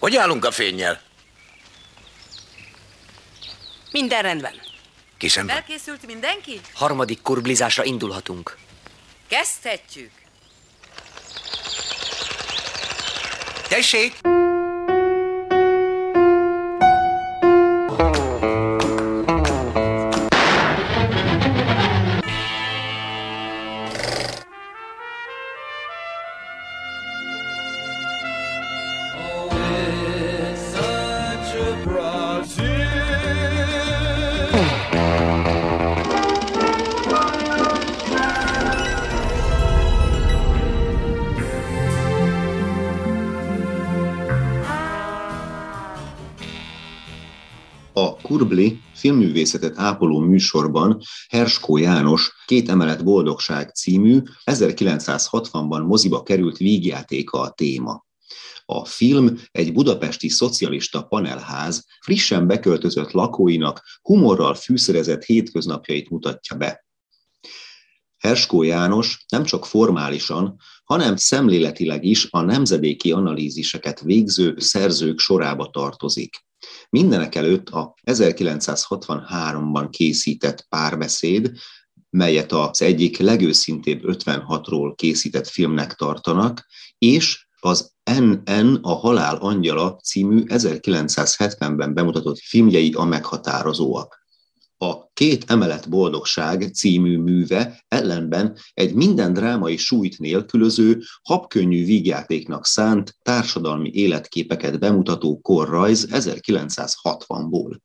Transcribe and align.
Hogy 0.00 0.16
állunk 0.16 0.44
a 0.44 0.50
fényjel? 0.50 1.00
Minden 3.90 4.22
rendben. 4.22 4.52
Kisem. 5.18 5.48
Elkészült 5.48 6.06
mindenki? 6.06 6.60
Harmadik 6.74 7.22
kurblizásra 7.22 7.84
indulhatunk. 7.84 8.56
Kezdhetjük. 9.28 10.10
Tessék! 13.68 14.33
Filmművészetet 49.44 49.78
ápoló 49.78 50.18
műsorban 50.18 51.00
Herskó 51.28 51.76
János 51.76 52.32
Két 52.46 52.68
emelet 52.68 53.04
boldogság 53.04 53.70
című 53.70 54.22
1960-ban 54.44 55.86
moziba 55.86 56.22
került 56.22 56.56
vígjátéka 56.56 57.40
a 57.40 57.50
téma. 57.50 58.04
A 58.66 58.84
film 58.84 59.38
egy 59.50 59.72
budapesti 59.72 60.28
szocialista 60.28 61.02
panelház 61.02 61.86
frissen 62.00 62.46
beköltözött 62.46 63.10
lakóinak 63.10 63.82
humorral 64.02 64.54
fűszerezett 64.54 65.22
hétköznapjait 65.22 66.10
mutatja 66.10 66.56
be. 66.56 66.84
Herskó 68.18 68.62
János 68.62 69.24
nem 69.28 69.44
csak 69.44 69.66
formálisan, 69.66 70.56
hanem 70.84 71.16
szemléletileg 71.16 72.04
is 72.04 72.28
a 72.30 72.40
nemzedéki 72.40 73.12
analíziseket 73.12 74.00
végző 74.00 74.54
szerzők 74.58 75.18
sorába 75.18 75.70
tartozik. 75.70 76.44
Mindenek 76.90 77.34
előtt 77.34 77.68
a 77.68 77.94
1963-ban 78.04 79.86
készített 79.90 80.66
párbeszéd, 80.68 81.52
melyet 82.10 82.52
az 82.52 82.82
egyik 82.82 83.18
legőszintébb 83.18 84.00
56-ról 84.06 84.92
készített 84.96 85.48
filmnek 85.48 85.92
tartanak, 85.92 86.66
és 86.98 87.46
az 87.60 87.92
NN 88.04 88.78
a 88.82 88.94
halál 88.94 89.36
angyala 89.36 89.96
című 89.96 90.42
1970-ben 90.46 91.94
bemutatott 91.94 92.38
filmjei 92.38 92.92
a 92.92 93.04
meghatározóak. 93.04 94.23
A 94.78 95.12
Két 95.12 95.44
emelet 95.50 95.88
boldogság 95.88 96.70
című 96.74 97.18
műve 97.18 97.84
ellenben 97.88 98.58
egy 98.74 98.94
minden 98.94 99.32
drámai 99.32 99.76
súlyt 99.76 100.18
nélkülöző, 100.18 101.02
habkönnyű 101.22 101.84
vígjátéknak 101.84 102.66
szánt 102.66 103.16
társadalmi 103.22 103.90
életképeket 103.92 104.78
bemutató 104.78 105.40
korrajz 105.40 106.08
1960-ból 106.10 107.76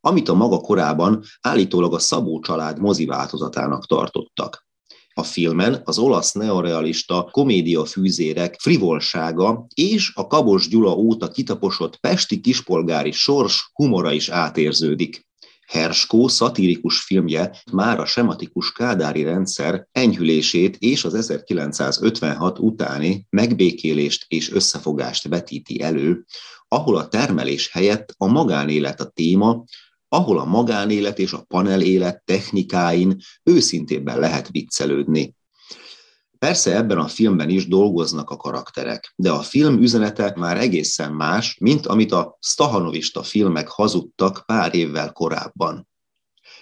amit 0.00 0.28
a 0.28 0.34
maga 0.34 0.58
korában 0.58 1.22
állítólag 1.40 1.94
a 1.94 1.98
Szabó 1.98 2.40
család 2.40 2.78
mozi 2.78 3.04
változatának 3.04 3.86
tartottak. 3.86 4.66
A 5.14 5.22
filmen 5.22 5.82
az 5.84 5.98
olasz 5.98 6.32
neorealista 6.32 7.28
komédia 7.30 7.84
fűzérek 7.84 8.56
frivolsága 8.60 9.66
és 9.74 10.12
a 10.14 10.26
Kabos 10.26 10.68
Gyula 10.68 10.94
óta 10.94 11.28
kitaposott 11.28 11.96
pesti 11.96 12.40
kispolgári 12.40 13.12
sors 13.12 13.70
humora 13.72 14.12
is 14.12 14.28
átérződik. 14.28 15.27
Herskó 15.68 16.28
szatirikus 16.28 17.00
filmje 17.00 17.62
már 17.72 18.00
a 18.00 18.06
sematikus 18.06 18.72
kádári 18.72 19.22
rendszer 19.22 19.86
enyhülését 19.92 20.76
és 20.76 21.04
az 21.04 21.14
1956 21.14 22.58
utáni 22.58 23.26
megbékélést 23.30 24.24
és 24.28 24.52
összefogást 24.52 25.28
vetíti 25.28 25.82
elő, 25.82 26.24
ahol 26.68 26.96
a 26.96 27.08
termelés 27.08 27.70
helyett 27.72 28.14
a 28.16 28.26
magánélet 28.26 29.00
a 29.00 29.08
téma, 29.08 29.64
ahol 30.08 30.38
a 30.38 30.44
magánélet 30.44 31.18
és 31.18 31.32
a 31.32 31.44
panelélet 31.48 32.22
technikáin 32.24 33.16
őszintébben 33.42 34.18
lehet 34.18 34.48
viccelődni. 34.50 35.36
Persze 36.38 36.76
ebben 36.76 36.98
a 36.98 37.08
filmben 37.08 37.48
is 37.48 37.68
dolgoznak 37.68 38.30
a 38.30 38.36
karakterek, 38.36 39.12
de 39.16 39.30
a 39.30 39.42
film 39.42 39.82
üzenete 39.82 40.32
már 40.36 40.58
egészen 40.58 41.12
más, 41.12 41.56
mint 41.60 41.86
amit 41.86 42.12
a 42.12 42.38
stahanovista 42.40 43.22
filmek 43.22 43.68
hazudtak 43.68 44.42
pár 44.46 44.74
évvel 44.74 45.12
korábban. 45.12 45.88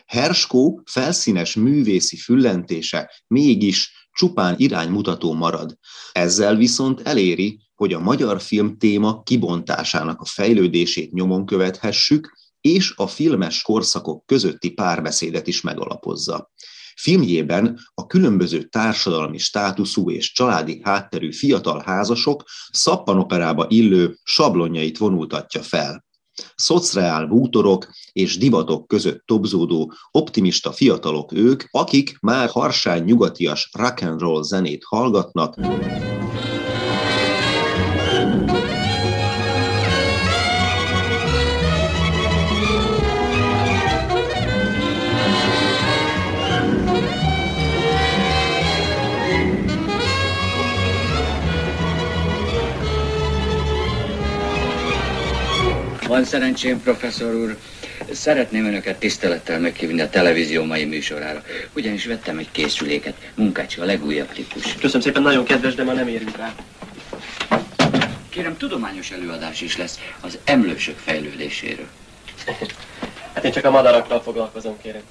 Herskó 0.06 0.82
felszínes 0.84 1.54
művészi 1.54 2.16
füllentése 2.16 3.10
mégis 3.26 4.08
csupán 4.12 4.54
iránymutató 4.58 5.32
marad. 5.32 5.78
Ezzel 6.12 6.56
viszont 6.56 7.00
eléri, 7.00 7.60
hogy 7.74 7.92
a 7.92 8.00
magyar 8.00 8.40
film 8.40 8.78
téma 8.78 9.22
kibontásának 9.22 10.20
a 10.20 10.24
fejlődését 10.24 11.12
nyomon 11.12 11.46
követhessük, 11.46 12.38
és 12.60 12.92
a 12.96 13.06
filmes 13.06 13.62
korszakok 13.62 14.26
közötti 14.26 14.70
párbeszédet 14.70 15.46
is 15.46 15.60
megalapozza. 15.60 16.50
Filmjében 16.96 17.78
a 17.94 18.06
különböző 18.06 18.62
társadalmi 18.62 19.38
státuszú 19.38 20.10
és 20.10 20.32
családi 20.32 20.80
hátterű 20.82 21.32
fiatal 21.32 21.82
házasok 21.86 22.42
szappanoperába 22.70 23.66
illő 23.68 24.18
sablonjait 24.22 24.98
vonultatja 24.98 25.62
fel. 25.62 26.04
Szociál 26.54 27.26
bútorok 27.26 27.88
és 28.12 28.38
divatok 28.38 28.86
között 28.86 29.22
tobzódó 29.24 29.92
optimista 30.10 30.72
fiatalok 30.72 31.32
ők, 31.32 31.62
akik 31.70 32.18
már 32.20 32.48
harsány 32.48 33.04
nyugatias 33.04 33.70
rock 33.72 34.02
and 34.02 34.20
roll 34.20 34.42
zenét 34.42 34.84
hallgatnak, 34.84 35.56
Van 56.16 56.24
szerencsém, 56.24 56.82
professzor 56.82 57.34
úr. 57.34 57.56
Szeretném 58.12 58.64
önöket 58.64 58.98
tisztelettel 58.98 59.60
meghívni 59.60 60.00
a 60.00 60.08
televízió 60.08 60.64
mai 60.64 60.84
műsorára. 60.84 61.42
Ugyanis 61.74 62.06
vettem 62.06 62.38
egy 62.38 62.50
készüléket, 62.50 63.14
munkácsi 63.34 63.80
a 63.80 63.84
legújabb 63.84 64.32
típus. 64.32 64.74
Köszönöm 64.74 65.02
szépen, 65.02 65.22
nagyon 65.22 65.44
kedves, 65.44 65.74
de 65.74 65.84
ma 65.84 65.92
nem 65.92 66.08
érünk 66.08 66.36
rá. 66.36 66.54
Kérem, 68.28 68.56
tudományos 68.56 69.10
előadás 69.10 69.60
is 69.60 69.76
lesz 69.76 69.98
az 70.20 70.38
emlősök 70.44 70.98
fejlődéséről. 70.98 71.86
Hát 73.34 73.44
én 73.44 73.52
csak 73.52 73.64
a 73.64 73.70
madarakkal 73.70 74.22
foglalkozom, 74.22 74.76
kérem. 74.82 75.02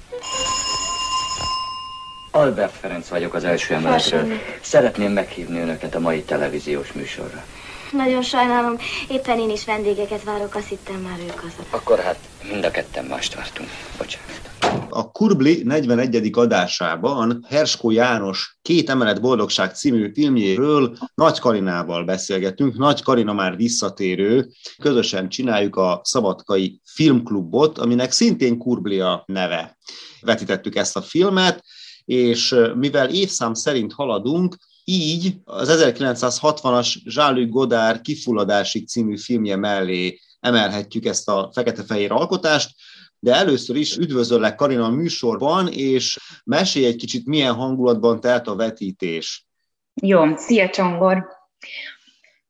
Albert 2.30 2.76
Ferenc 2.80 3.08
vagyok 3.08 3.34
az 3.34 3.44
első 3.44 3.74
emeletről. 3.74 4.40
Szeretném 4.60 5.12
meghívni 5.12 5.60
önöket 5.60 5.94
a 5.94 6.00
mai 6.00 6.22
televíziós 6.22 6.92
műsorra. 6.92 7.44
Nagyon 7.92 8.22
sajnálom, 8.22 8.76
éppen 9.08 9.38
én 9.38 9.50
is 9.50 9.64
vendégeket 9.64 10.24
várok, 10.24 10.54
azt 10.54 10.68
hittem 10.68 11.00
már 11.00 11.18
ők 11.18 11.38
azok. 11.38 11.66
Akkor 11.70 11.98
hát 11.98 12.18
mind 12.50 12.64
a 12.64 12.70
ketten 12.70 13.04
mást 13.04 13.34
vártunk. 13.34 13.68
Bocsánat. 13.98 14.46
A 14.90 15.10
Kurbli 15.10 15.62
41. 15.64 16.30
adásában 16.32 17.46
Herskó 17.48 17.90
János 17.90 18.58
Két 18.62 18.90
emelet 18.90 19.20
boldogság 19.20 19.74
című 19.74 20.12
filmjéről 20.12 20.96
Nagy 21.14 21.38
Karinával 21.38 22.04
beszélgetünk. 22.04 22.76
Nagy 22.76 23.02
Karina 23.02 23.32
már 23.32 23.56
visszatérő. 23.56 24.48
Közösen 24.82 25.28
csináljuk 25.28 25.76
a 25.76 26.00
Szabadkai 26.04 26.80
Filmklubot, 26.84 27.78
aminek 27.78 28.10
szintén 28.10 28.58
Kurbli 28.58 29.00
a 29.00 29.22
neve. 29.26 29.76
Vetítettük 30.20 30.76
ezt 30.76 30.96
a 30.96 31.02
filmet, 31.02 31.64
és 32.04 32.54
mivel 32.74 33.10
évszám 33.10 33.54
szerint 33.54 33.92
haladunk, 33.92 34.56
így 34.88 35.36
az 35.44 35.68
1960-as 35.82 36.94
Jean-Luc 37.02 37.50
Godard 37.50 38.00
Kifulladásig 38.00 38.88
című 38.88 39.18
filmje 39.18 39.56
mellé 39.56 40.20
emelhetjük 40.40 41.04
ezt 41.04 41.28
a 41.28 41.50
fekete-fehér 41.54 42.12
alkotást, 42.12 42.74
de 43.18 43.34
először 43.34 43.76
is 43.76 43.96
üdvözöllek 43.96 44.54
Karina 44.54 44.84
a 44.84 44.90
műsorban, 44.90 45.68
és 45.68 46.18
mesélj 46.44 46.86
egy 46.86 46.96
kicsit, 46.96 47.26
milyen 47.26 47.54
hangulatban 47.54 48.20
telt 48.20 48.46
a 48.46 48.56
vetítés. 48.56 49.46
Jó, 50.02 50.36
szia 50.36 50.70
Csongor! 50.70 51.26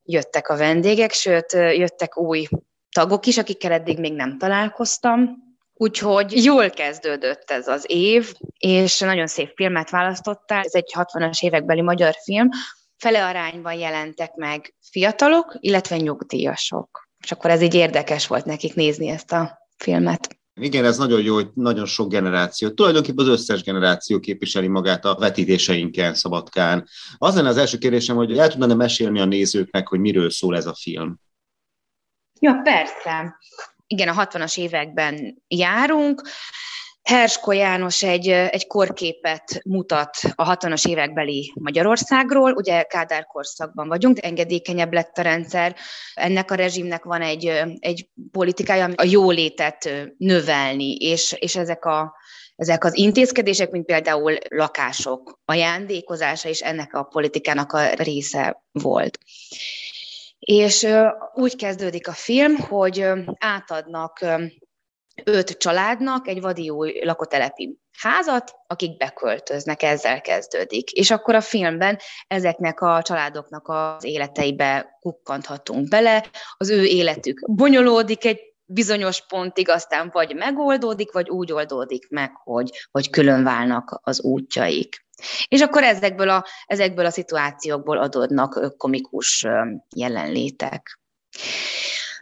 Jöttek 0.02 0.48
a 0.48 0.56
vendégek, 0.56 1.12
sőt, 1.12 1.52
jöttek 1.52 2.18
új 2.18 2.46
tagok 2.90 3.26
is, 3.26 3.38
akikkel 3.38 3.72
eddig 3.72 3.98
még 3.98 4.12
nem 4.12 4.38
találkoztam. 4.38 5.45
Úgyhogy 5.78 6.44
jól 6.44 6.70
kezdődött 6.70 7.50
ez 7.50 7.68
az 7.68 7.84
év, 7.88 8.34
és 8.58 8.98
nagyon 8.98 9.26
szép 9.26 9.52
filmet 9.54 9.90
választottál. 9.90 10.62
Ez 10.62 10.74
egy 10.74 10.92
60-as 10.96 11.42
évekbeli 11.42 11.80
magyar 11.80 12.14
film, 12.24 12.48
fele 12.96 13.26
arányban 13.26 13.74
jelentek 13.74 14.34
meg 14.34 14.74
fiatalok, 14.90 15.56
illetve 15.60 15.96
nyugdíjasok. 15.96 17.08
És 17.24 17.32
akkor 17.32 17.50
ez 17.50 17.62
így 17.62 17.74
érdekes 17.74 18.26
volt 18.26 18.44
nekik 18.44 18.74
nézni 18.74 19.08
ezt 19.08 19.32
a 19.32 19.58
filmet. 19.76 20.36
Igen, 20.60 20.84
ez 20.84 20.98
nagyon 20.98 21.22
jó, 21.22 21.34
hogy 21.34 21.48
nagyon 21.54 21.86
sok 21.86 22.08
generáció, 22.08 22.70
tulajdonképpen 22.70 23.24
az 23.24 23.30
összes 23.30 23.62
generáció 23.62 24.20
képviseli 24.20 24.68
magát 24.68 25.04
a 25.04 25.14
vetítéseinken, 25.14 26.14
Szabadkán. 26.14 26.88
Az 27.18 27.34
lenne 27.34 27.48
az 27.48 27.56
első 27.56 27.78
kérdésem, 27.78 28.16
hogy 28.16 28.38
el 28.38 28.48
tudna 28.48 28.74
mesélni 28.74 29.20
a 29.20 29.24
nézőknek, 29.24 29.88
hogy 29.88 30.00
miről 30.00 30.30
szól 30.30 30.56
ez 30.56 30.66
a 30.66 30.74
film? 30.74 31.20
Ja, 32.40 32.60
persze. 32.64 33.38
Igen, 33.86 34.08
a 34.08 34.26
60-as 34.26 34.58
években 34.58 35.42
járunk. 35.48 36.22
Hersko 37.02 37.52
János 37.52 38.02
egy, 38.02 38.28
egy 38.28 38.66
korképet 38.66 39.60
mutat 39.64 40.16
a 40.34 40.56
60-as 40.56 40.88
évekbeli 40.88 41.52
Magyarországról. 41.54 42.52
Ugye 42.52 42.82
Kádár 42.82 43.26
korszakban 43.26 43.88
vagyunk, 43.88 44.24
engedékenyebb 44.24 44.92
lett 44.92 45.18
a 45.18 45.22
rendszer. 45.22 45.76
Ennek 46.14 46.50
a 46.50 46.54
rezsimnek 46.54 47.04
van 47.04 47.22
egy, 47.22 47.46
egy 47.78 48.08
politikája, 48.30 48.88
a 48.94 49.04
jólétet 49.04 49.90
növelni, 50.16 50.94
és, 50.94 51.34
és 51.38 51.56
ezek 51.56 51.84
a 51.84 52.14
ezek 52.56 52.84
az 52.84 52.96
intézkedések, 52.96 53.70
mint 53.70 53.86
például 53.86 54.36
lakások 54.48 55.40
ajándékozása 55.44 56.48
is 56.48 56.60
ennek 56.60 56.94
a 56.94 57.02
politikának 57.02 57.72
a 57.72 57.94
része 57.94 58.62
volt. 58.72 59.18
És 60.46 60.86
úgy 61.34 61.56
kezdődik 61.56 62.08
a 62.08 62.12
film, 62.12 62.56
hogy 62.56 63.06
átadnak 63.38 64.24
öt 65.24 65.50
családnak 65.50 66.28
egy 66.28 66.40
vadi 66.40 66.70
új 66.70 67.00
lakotelepi 67.04 67.78
házat, 67.98 68.52
akik 68.66 68.96
beköltöznek, 68.96 69.82
ezzel 69.82 70.20
kezdődik. 70.20 70.90
És 70.90 71.10
akkor 71.10 71.34
a 71.34 71.40
filmben 71.40 71.98
ezeknek 72.26 72.80
a 72.80 73.02
családoknak 73.02 73.68
az 73.68 74.04
életeibe 74.04 74.96
kukkanthatunk 75.00 75.88
bele, 75.88 76.24
az 76.56 76.70
ő 76.70 76.84
életük 76.84 77.50
bonyolódik 77.50 78.24
egy 78.24 78.40
bizonyos 78.66 79.26
pontig, 79.26 79.68
aztán 79.68 80.10
vagy 80.12 80.34
megoldódik, 80.34 81.12
vagy 81.12 81.30
úgy 81.30 81.52
oldódik 81.52 82.08
meg, 82.08 82.30
hogy, 82.34 82.70
hogy 82.90 83.10
külön 83.10 83.44
válnak 83.44 84.00
az 84.02 84.20
útjaik. 84.20 85.04
És 85.48 85.60
akkor 85.60 85.82
ezekből 85.82 86.28
a, 86.28 86.44
ezekből 86.66 87.06
a 87.06 87.10
szituációkból 87.10 87.98
adódnak 87.98 88.76
komikus 88.76 89.46
jelenlétek. 89.96 91.00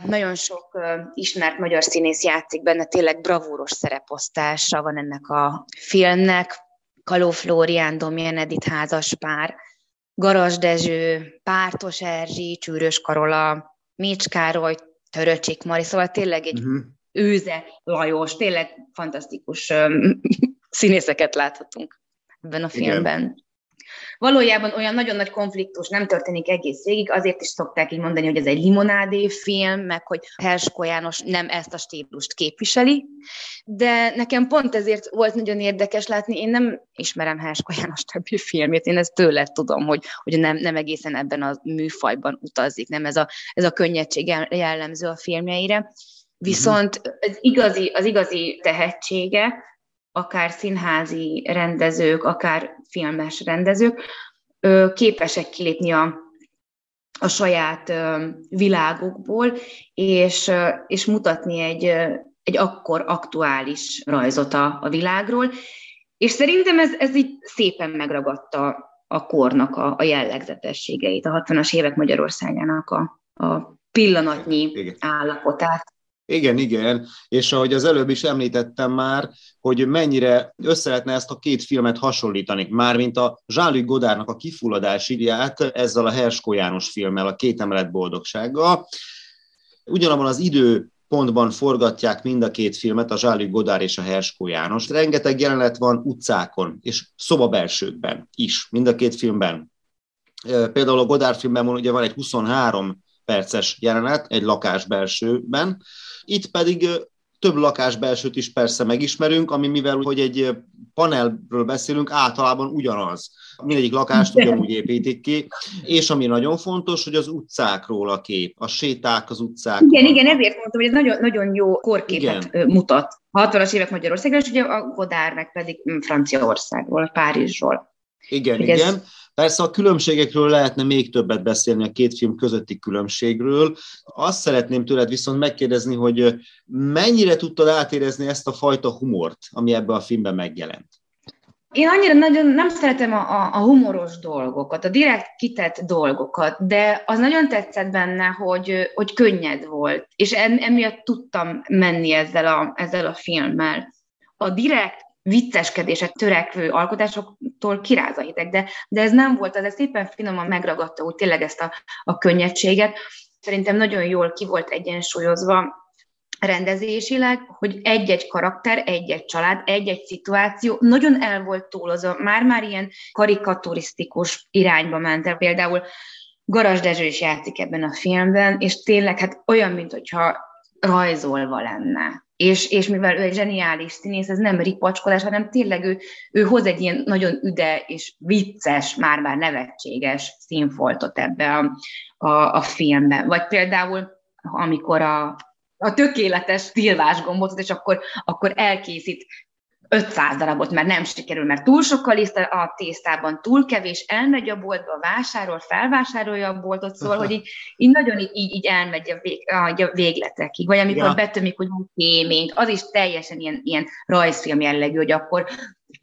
Nagyon 0.04 0.34
sok 0.34 0.78
ismert 1.14 1.58
magyar 1.58 1.84
színész 1.84 2.22
játszik 2.22 2.62
benne, 2.62 2.84
tényleg 2.84 3.20
bravúros 3.20 3.70
szereposztása 3.70 4.82
van 4.82 4.98
ennek 4.98 5.28
a 5.28 5.64
filmnek. 5.78 6.62
Kaló 7.04 7.30
Flórián, 7.30 7.98
Domján 7.98 8.38
Edith 8.38 8.68
házas 8.68 9.14
pár, 9.14 9.54
Garas 10.14 10.58
Dezső, 10.58 11.34
Pártos 11.42 12.00
Erzsi, 12.00 12.58
Csűrös 12.60 13.00
Karola, 13.00 13.76
Mécs 13.94 14.28
Károly, 14.28 14.74
Töröcsik 15.14 15.62
Mari, 15.62 15.82
szóval 15.82 16.08
tényleg 16.08 16.46
egy 16.46 16.58
uh-huh. 16.58 16.82
őze 17.12 17.64
Lajos, 17.84 18.36
tényleg 18.36 18.68
fantasztikus 18.92 19.72
színészeket 20.70 21.34
láthatunk 21.34 22.00
ebben 22.40 22.64
a 22.64 22.68
filmben. 22.68 23.20
Igen. 23.20 23.43
Valójában 24.24 24.72
olyan 24.72 24.94
nagyon 24.94 25.16
nagy 25.16 25.30
konfliktus 25.30 25.88
nem 25.88 26.06
történik 26.06 26.48
egész 26.48 26.84
végig, 26.84 27.10
azért 27.10 27.40
is 27.40 27.46
szokták 27.48 27.92
így 27.92 27.98
mondani, 27.98 28.26
hogy 28.26 28.36
ez 28.36 28.46
egy 28.46 28.62
limonádé 28.62 29.28
film, 29.28 29.80
meg 29.80 30.06
hogy 30.06 30.20
Hersko 30.42 30.84
János 30.84 31.20
nem 31.20 31.48
ezt 31.48 31.74
a 31.74 31.78
stílust 31.78 32.34
képviseli, 32.34 33.04
de 33.64 34.14
nekem 34.16 34.46
pont 34.46 34.74
ezért 34.74 35.08
volt 35.10 35.34
nagyon 35.34 35.60
érdekes 35.60 36.06
látni, 36.06 36.40
én 36.40 36.48
nem 36.48 36.80
ismerem 36.96 37.38
Hersko 37.38 37.72
János 37.76 38.04
többi 38.04 38.38
filmét, 38.38 38.84
én 38.84 38.98
ezt 38.98 39.14
tőle 39.14 39.46
tudom, 39.46 39.86
hogy, 39.86 40.04
hogy 40.22 40.38
nem, 40.38 40.56
nem 40.56 40.76
egészen 40.76 41.16
ebben 41.16 41.42
a 41.42 41.60
műfajban 41.62 42.38
utazik, 42.42 42.88
nem 42.88 43.06
ez 43.06 43.16
a, 43.16 43.28
ez 43.52 43.64
a 43.64 43.70
könnyedség 43.70 44.26
jellemző 44.50 45.06
a 45.06 45.16
filmjeire, 45.16 45.92
Viszont 46.38 47.00
az 47.20 47.38
igazi, 47.40 47.86
az 47.86 48.04
igazi 48.04 48.60
tehetsége, 48.62 49.54
akár 50.16 50.50
színházi 50.50 51.46
rendezők, 51.52 52.24
akár 52.24 52.70
filmes 52.88 53.44
rendezők 53.44 54.02
képesek 54.94 55.48
kilépni 55.48 55.90
a, 55.90 56.14
a 57.20 57.28
saját 57.28 57.92
világukból, 58.48 59.52
és, 59.94 60.50
és 60.86 61.04
mutatni 61.04 61.60
egy, 61.60 61.84
egy 62.42 62.56
akkor 62.56 63.04
aktuális 63.06 64.02
rajzot 64.06 64.54
a, 64.54 64.78
a 64.82 64.88
világról. 64.88 65.50
És 66.16 66.30
szerintem 66.30 66.78
ez, 66.78 66.94
ez 66.98 67.16
így 67.16 67.30
szépen 67.40 67.90
megragadta 67.90 68.90
a 69.06 69.26
kornak 69.26 69.76
a, 69.76 69.94
a 69.98 70.02
jellegzetességeit, 70.02 71.26
a 71.26 71.44
60-as 71.46 71.74
évek 71.74 71.96
Magyarországának 71.96 72.90
a, 72.90 73.20
a 73.34 73.76
pillanatnyi 73.92 74.62
Igen. 74.62 74.96
állapotát. 74.98 75.93
Igen, 76.26 76.58
igen, 76.58 77.06
és 77.28 77.52
ahogy 77.52 77.72
az 77.72 77.84
előbb 77.84 78.08
is 78.08 78.22
említettem 78.22 78.92
már, 78.92 79.30
hogy 79.60 79.86
mennyire 79.86 80.54
össze 80.56 80.88
lehetne 80.88 81.12
ezt 81.12 81.30
a 81.30 81.38
két 81.38 81.62
filmet 81.62 81.98
hasonlítani, 81.98 82.66
mármint 82.70 83.16
a 83.16 83.38
Jean-Luc 83.46 83.84
Godardnak 83.84 84.28
a 84.28 84.36
kifulladás 84.36 85.08
írját 85.08 85.60
ezzel 85.60 86.06
a 86.06 86.10
Herskó 86.10 86.52
János 86.52 86.90
filmmel, 86.90 87.26
a 87.26 87.34
két 87.34 87.60
emelet 87.60 87.90
boldogsággal. 87.90 88.88
Ugyanabban 89.84 90.26
az 90.26 90.38
idő 90.38 90.88
pontban 91.08 91.50
forgatják 91.50 92.22
mind 92.22 92.42
a 92.42 92.50
két 92.50 92.76
filmet, 92.76 93.10
a 93.10 93.16
Zsálik 93.16 93.50
Godár 93.50 93.82
és 93.82 93.98
a 93.98 94.02
Herskó 94.02 94.46
János. 94.46 94.88
Rengeteg 94.88 95.40
jelenet 95.40 95.76
van 95.76 96.00
utcákon 96.04 96.78
és 96.80 97.08
szobabelsőkben 97.16 98.28
is, 98.34 98.68
mind 98.70 98.86
a 98.86 98.94
két 98.94 99.14
filmben. 99.14 99.72
Például 100.72 100.98
a 100.98 101.04
Godár 101.04 101.36
filmben 101.36 101.68
ugye 101.68 101.90
van 101.90 102.02
egy 102.02 102.12
23 102.12 103.03
perces 103.24 103.76
jelenet 103.80 104.26
egy 104.28 104.42
lakás 104.42 104.86
belsőben, 104.86 105.82
itt 106.24 106.46
pedig 106.46 106.88
több 107.38 107.54
lakásbelsőt 107.54 108.36
is 108.36 108.52
persze 108.52 108.84
megismerünk, 108.84 109.50
ami 109.50 109.68
mivel, 109.68 109.96
hogy 109.96 110.20
egy 110.20 110.56
panelről 110.94 111.64
beszélünk, 111.64 112.10
általában 112.10 112.66
ugyanaz. 112.66 113.30
Mindegyik 113.64 113.92
lakást 113.92 114.34
ugyanúgy 114.34 114.70
építik 114.70 115.20
ki, 115.20 115.46
és 115.82 116.10
ami 116.10 116.26
nagyon 116.26 116.56
fontos, 116.56 117.04
hogy 117.04 117.14
az 117.14 117.28
utcákról 117.28 118.10
a 118.10 118.20
kép, 118.20 118.54
a 118.58 118.66
séták 118.66 119.30
az 119.30 119.40
utcák. 119.40 119.80
Igen, 119.80 120.04
igen, 120.04 120.26
ezért 120.26 120.56
mondtam, 120.56 120.80
hogy 120.80 120.84
ez 120.84 120.92
nagyon, 120.92 121.16
nagyon 121.20 121.54
jó 121.54 121.74
korképet 121.76 122.44
igen. 122.44 122.66
mutat. 122.66 123.14
60-as 123.32 123.72
évek 123.72 123.90
Magyarországról, 123.90 124.40
és 124.40 124.48
ugye 124.48 124.62
a 124.62 124.86
Godár 124.94 125.34
meg 125.34 125.52
pedig 125.52 125.80
Franciaországról, 126.00 127.10
Párizsról. 127.12 127.94
Igen, 128.28 128.56
hogy 128.56 128.68
igen. 128.68 128.78
Ez 128.78 129.02
Persze 129.34 129.62
a 129.62 129.70
különbségekről 129.70 130.48
lehetne 130.48 130.82
még 130.82 131.12
többet 131.12 131.42
beszélni 131.42 131.84
a 131.84 131.92
két 131.92 132.18
film 132.18 132.36
közötti 132.36 132.78
különbségről. 132.78 133.76
Azt 134.04 134.40
szeretném 134.40 134.84
tőled 134.84 135.08
viszont 135.08 135.38
megkérdezni, 135.38 135.94
hogy 135.94 136.34
mennyire 136.66 137.36
tudtad 137.36 137.68
átérezni 137.68 138.26
ezt 138.26 138.46
a 138.48 138.52
fajta 138.52 138.90
humort, 138.90 139.38
ami 139.50 139.74
ebben 139.74 139.96
a 139.96 140.00
filmben 140.00 140.34
megjelent? 140.34 140.86
Én 141.74 141.88
annyira 141.88 142.12
nagyon 142.12 142.46
nem 142.46 142.68
szeretem 142.68 143.12
a, 143.12 143.30
a, 143.30 143.50
a 143.52 143.58
humoros 143.58 144.18
dolgokat, 144.18 144.84
a 144.84 144.88
direkt 144.88 145.26
kitett 145.36 145.80
dolgokat, 145.86 146.66
de 146.66 147.02
az 147.06 147.18
nagyon 147.18 147.48
tetszett 147.48 147.90
benne, 147.90 148.26
hogy, 148.26 148.90
hogy 148.94 149.14
könnyed 149.14 149.66
volt, 149.66 150.06
és 150.16 150.32
emiatt 150.32 151.00
tudtam 151.04 151.62
menni 151.68 152.12
ezzel 152.12 152.46
a, 152.46 152.72
ezzel 152.76 153.06
a 153.06 153.14
filmmel. 153.14 153.94
A 154.36 154.50
direkt 154.50 155.03
vicceskedések, 155.28 156.12
törekvő 156.12 156.70
alkotásoktól 156.70 157.80
kiráz 157.80 158.18
a 158.18 158.20
hideg, 158.20 158.48
de, 158.48 158.70
de 158.88 159.00
ez 159.00 159.12
nem 159.12 159.36
volt, 159.36 159.56
az 159.56 159.64
ez 159.64 159.74
szépen 159.74 160.06
finoman 160.06 160.46
megragadta 160.46 161.04
úgy 161.04 161.14
tényleg 161.14 161.42
ezt 161.42 161.60
a, 161.60 161.72
a 162.02 162.18
könnyedséget. 162.18 162.98
Szerintem 163.40 163.76
nagyon 163.76 164.04
jól 164.04 164.32
ki 164.32 164.46
volt 164.46 164.70
egyensúlyozva 164.70 165.82
rendezésileg, 166.40 167.38
hogy 167.46 167.80
egy-egy 167.82 168.28
karakter, 168.28 168.82
egy-egy 168.86 169.24
család, 169.24 169.62
egy-egy 169.64 170.04
szituáció 170.04 170.76
nagyon 170.80 171.22
el 171.22 171.42
volt 171.42 171.68
túlozva, 171.68 172.16
már-már 172.18 172.62
ilyen 172.62 172.90
karikaturisztikus 173.12 174.46
irányba 174.50 174.98
ment 174.98 175.26
el. 175.26 175.36
Például 175.36 175.82
Garas 176.44 176.80
Dezső 176.80 177.04
is 177.04 177.20
játszik 177.20 177.58
ebben 177.58 177.82
a 177.82 177.94
filmben, 177.94 178.58
és 178.58 178.82
tényleg 178.82 179.18
hát 179.18 179.42
olyan, 179.46 179.72
mintha 179.72 180.36
rajzolva 180.80 181.60
lenne 181.60 182.23
és, 182.36 182.70
és 182.70 182.88
mivel 182.88 183.16
ő 183.16 183.22
egy 183.22 183.34
zseniális 183.34 183.92
színész, 183.92 184.28
ez 184.28 184.38
nem 184.38 184.60
ripacskolás, 184.60 185.22
hanem 185.22 185.50
tényleg 185.50 185.84
ő, 185.84 185.98
ő 186.32 186.42
hoz 186.42 186.66
egy 186.66 186.80
ilyen 186.80 187.02
nagyon 187.06 187.38
üde 187.42 187.82
és 187.86 188.14
vicces, 188.18 188.94
már-már 188.96 189.36
nevetséges 189.36 190.36
színfoltot 190.38 191.18
ebbe 191.18 191.56
a, 191.56 191.70
a, 192.16 192.52
a 192.52 192.60
filmbe. 192.60 193.24
Vagy 193.26 193.46
például, 193.46 194.08
amikor 194.42 195.02
a, 195.02 195.36
a 195.76 195.94
tökéletes 195.94 196.60
szilvás 196.60 197.22
gombot, 197.22 197.58
és 197.58 197.70
akkor, 197.70 198.00
akkor 198.24 198.52
elkészít 198.56 199.26
500 199.88 200.36
darabot, 200.36 200.70
mert 200.70 200.86
nem 200.86 201.04
sikerül, 201.04 201.44
mert 201.44 201.64
túl 201.64 201.82
sok 201.82 202.06
a 202.06 202.12
a 202.50 202.74
tésztában, 202.76 203.40
túl 203.42 203.64
kevés, 203.66 204.04
elmegy 204.08 204.50
a 204.50 204.60
boltba, 204.60 204.98
vásárol, 205.00 205.58
felvásárolja 205.58 206.48
a 206.48 206.60
boltot, 206.60 206.94
szóval, 206.94 207.16
hogy 207.16 207.30
így, 207.30 207.48
így 207.76 207.90
nagyon 207.90 208.18
így, 208.18 208.54
így 208.54 208.66
elmegy 208.66 209.10
a, 209.10 209.18
vég, 209.22 209.50
a 209.82 209.90
végletekig, 209.92 210.66
vagy 210.66 210.78
amikor 210.78 211.04
ja. 211.04 211.14
betömik, 211.14 211.56
hogy 211.56 211.68
van 211.68 211.90
kéményt, 211.94 212.52
az 212.54 212.68
is 212.68 212.80
teljesen 212.90 213.38
ilyen, 213.38 213.60
ilyen 213.64 213.86
rajzfilm 214.06 214.60
jellegű, 214.60 214.96
hogy 214.96 215.12
akkor 215.12 215.46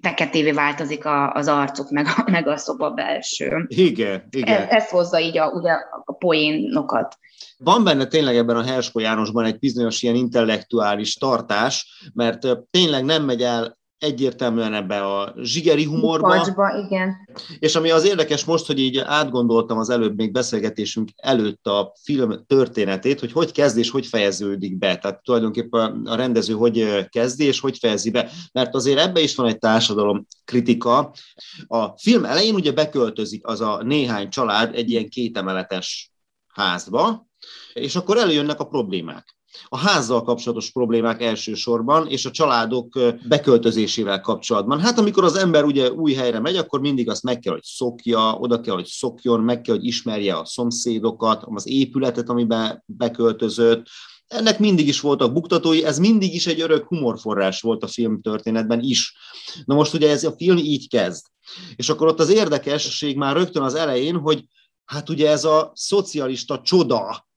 feketévé 0.01 0.51
változik 0.51 1.05
a, 1.05 1.33
az 1.33 1.47
arcuk, 1.47 1.89
meg 1.89 2.05
a, 2.05 2.31
meg 2.31 2.47
a 2.47 2.57
szoba 2.57 2.89
belső. 2.89 3.65
Igen, 3.67 4.27
igen. 4.29 4.61
Ez, 4.61 4.69
ez 4.69 4.89
hozza 4.89 5.19
így 5.19 5.37
a, 5.37 5.47
ugye, 5.47 5.71
a 6.05 6.13
poénokat. 6.13 7.17
Van 7.57 7.83
benne 7.83 8.05
tényleg 8.05 8.35
ebben 8.35 8.55
a 8.55 8.63
Herskó 8.63 8.99
Jánosban 8.99 9.45
egy 9.45 9.59
bizonyos 9.59 10.01
ilyen 10.01 10.15
intellektuális 10.15 11.15
tartás, 11.15 12.09
mert 12.13 12.47
tényleg 12.71 13.05
nem 13.05 13.23
megy 13.23 13.41
el 13.41 13.79
egyértelműen 14.01 14.73
ebbe 14.73 15.05
a 15.05 15.33
zsigeri 15.41 15.83
humorba. 15.83 16.27
Pacsba, 16.27 16.77
igen. 16.85 17.29
És 17.59 17.75
ami 17.75 17.89
az 17.89 18.05
érdekes 18.05 18.45
most, 18.45 18.65
hogy 18.65 18.79
így 18.79 18.97
átgondoltam 18.97 19.77
az 19.77 19.89
előbb 19.89 20.15
még 20.15 20.31
beszélgetésünk 20.31 21.09
előtt 21.15 21.67
a 21.67 21.93
film 22.03 22.45
történetét, 22.47 23.19
hogy 23.19 23.31
hogy 23.31 23.51
kezd 23.51 23.77
és 23.77 23.89
hogy 23.89 24.05
fejeződik 24.05 24.77
be. 24.77 24.97
Tehát 24.97 25.23
tulajdonképpen 25.23 26.05
a 26.05 26.15
rendező 26.15 26.53
hogy 26.53 27.05
kezdi 27.09 27.45
és 27.45 27.59
hogy 27.59 27.77
fejezi 27.77 28.09
be. 28.09 28.29
Mert 28.51 28.75
azért 28.75 28.99
ebbe 28.99 29.19
is 29.19 29.35
van 29.35 29.47
egy 29.47 29.59
társadalom 29.59 30.25
kritika. 30.45 31.13
A 31.67 31.97
film 31.97 32.25
elején 32.25 32.55
ugye 32.55 32.71
beköltözik 32.71 33.47
az 33.47 33.61
a 33.61 33.83
néhány 33.83 34.29
család 34.29 34.75
egy 34.75 34.89
ilyen 34.89 35.09
kétemeletes 35.09 36.11
házba, 36.47 37.27
és 37.73 37.95
akkor 37.95 38.17
előjönnek 38.17 38.59
a 38.59 38.67
problémák 38.67 39.39
a 39.65 39.77
házzal 39.77 40.21
kapcsolatos 40.21 40.71
problémák 40.71 41.21
elsősorban, 41.21 42.07
és 42.07 42.25
a 42.25 42.31
családok 42.31 42.99
beköltözésével 43.27 44.21
kapcsolatban. 44.21 44.79
Hát 44.79 44.99
amikor 44.99 45.23
az 45.23 45.35
ember 45.35 45.63
ugye 45.63 45.91
új 45.91 46.13
helyre 46.13 46.39
megy, 46.39 46.55
akkor 46.55 46.79
mindig 46.79 47.09
azt 47.09 47.23
meg 47.23 47.39
kell, 47.39 47.53
hogy 47.53 47.63
szokja, 47.63 48.33
oda 48.33 48.61
kell, 48.61 48.73
hogy 48.73 48.85
szokjon, 48.85 49.39
meg 49.39 49.61
kell, 49.61 49.75
hogy 49.75 49.85
ismerje 49.85 50.37
a 50.37 50.45
szomszédokat, 50.45 51.43
az 51.45 51.67
épületet, 51.67 52.29
amiben 52.29 52.83
beköltözött, 52.85 53.87
ennek 54.27 54.59
mindig 54.59 54.87
is 54.87 54.99
voltak 54.99 55.33
buktatói, 55.33 55.83
ez 55.85 55.99
mindig 55.99 56.33
is 56.33 56.47
egy 56.47 56.61
örök 56.61 56.87
humorforrás 56.87 57.61
volt 57.61 57.83
a 57.83 57.87
film 57.87 58.21
történetben 58.21 58.79
is. 58.79 59.15
Na 59.65 59.75
most 59.75 59.93
ugye 59.93 60.09
ez 60.09 60.23
a 60.23 60.33
film 60.37 60.57
így 60.57 60.89
kezd. 60.89 61.25
És 61.75 61.89
akkor 61.89 62.07
ott 62.07 62.19
az 62.19 62.29
érdekesség 62.29 63.17
már 63.17 63.35
rögtön 63.35 63.63
az 63.63 63.75
elején, 63.75 64.15
hogy 64.15 64.45
hát 64.85 65.09
ugye 65.09 65.29
ez 65.29 65.45
a 65.45 65.71
szocialista 65.75 66.61
csoda, 66.61 67.29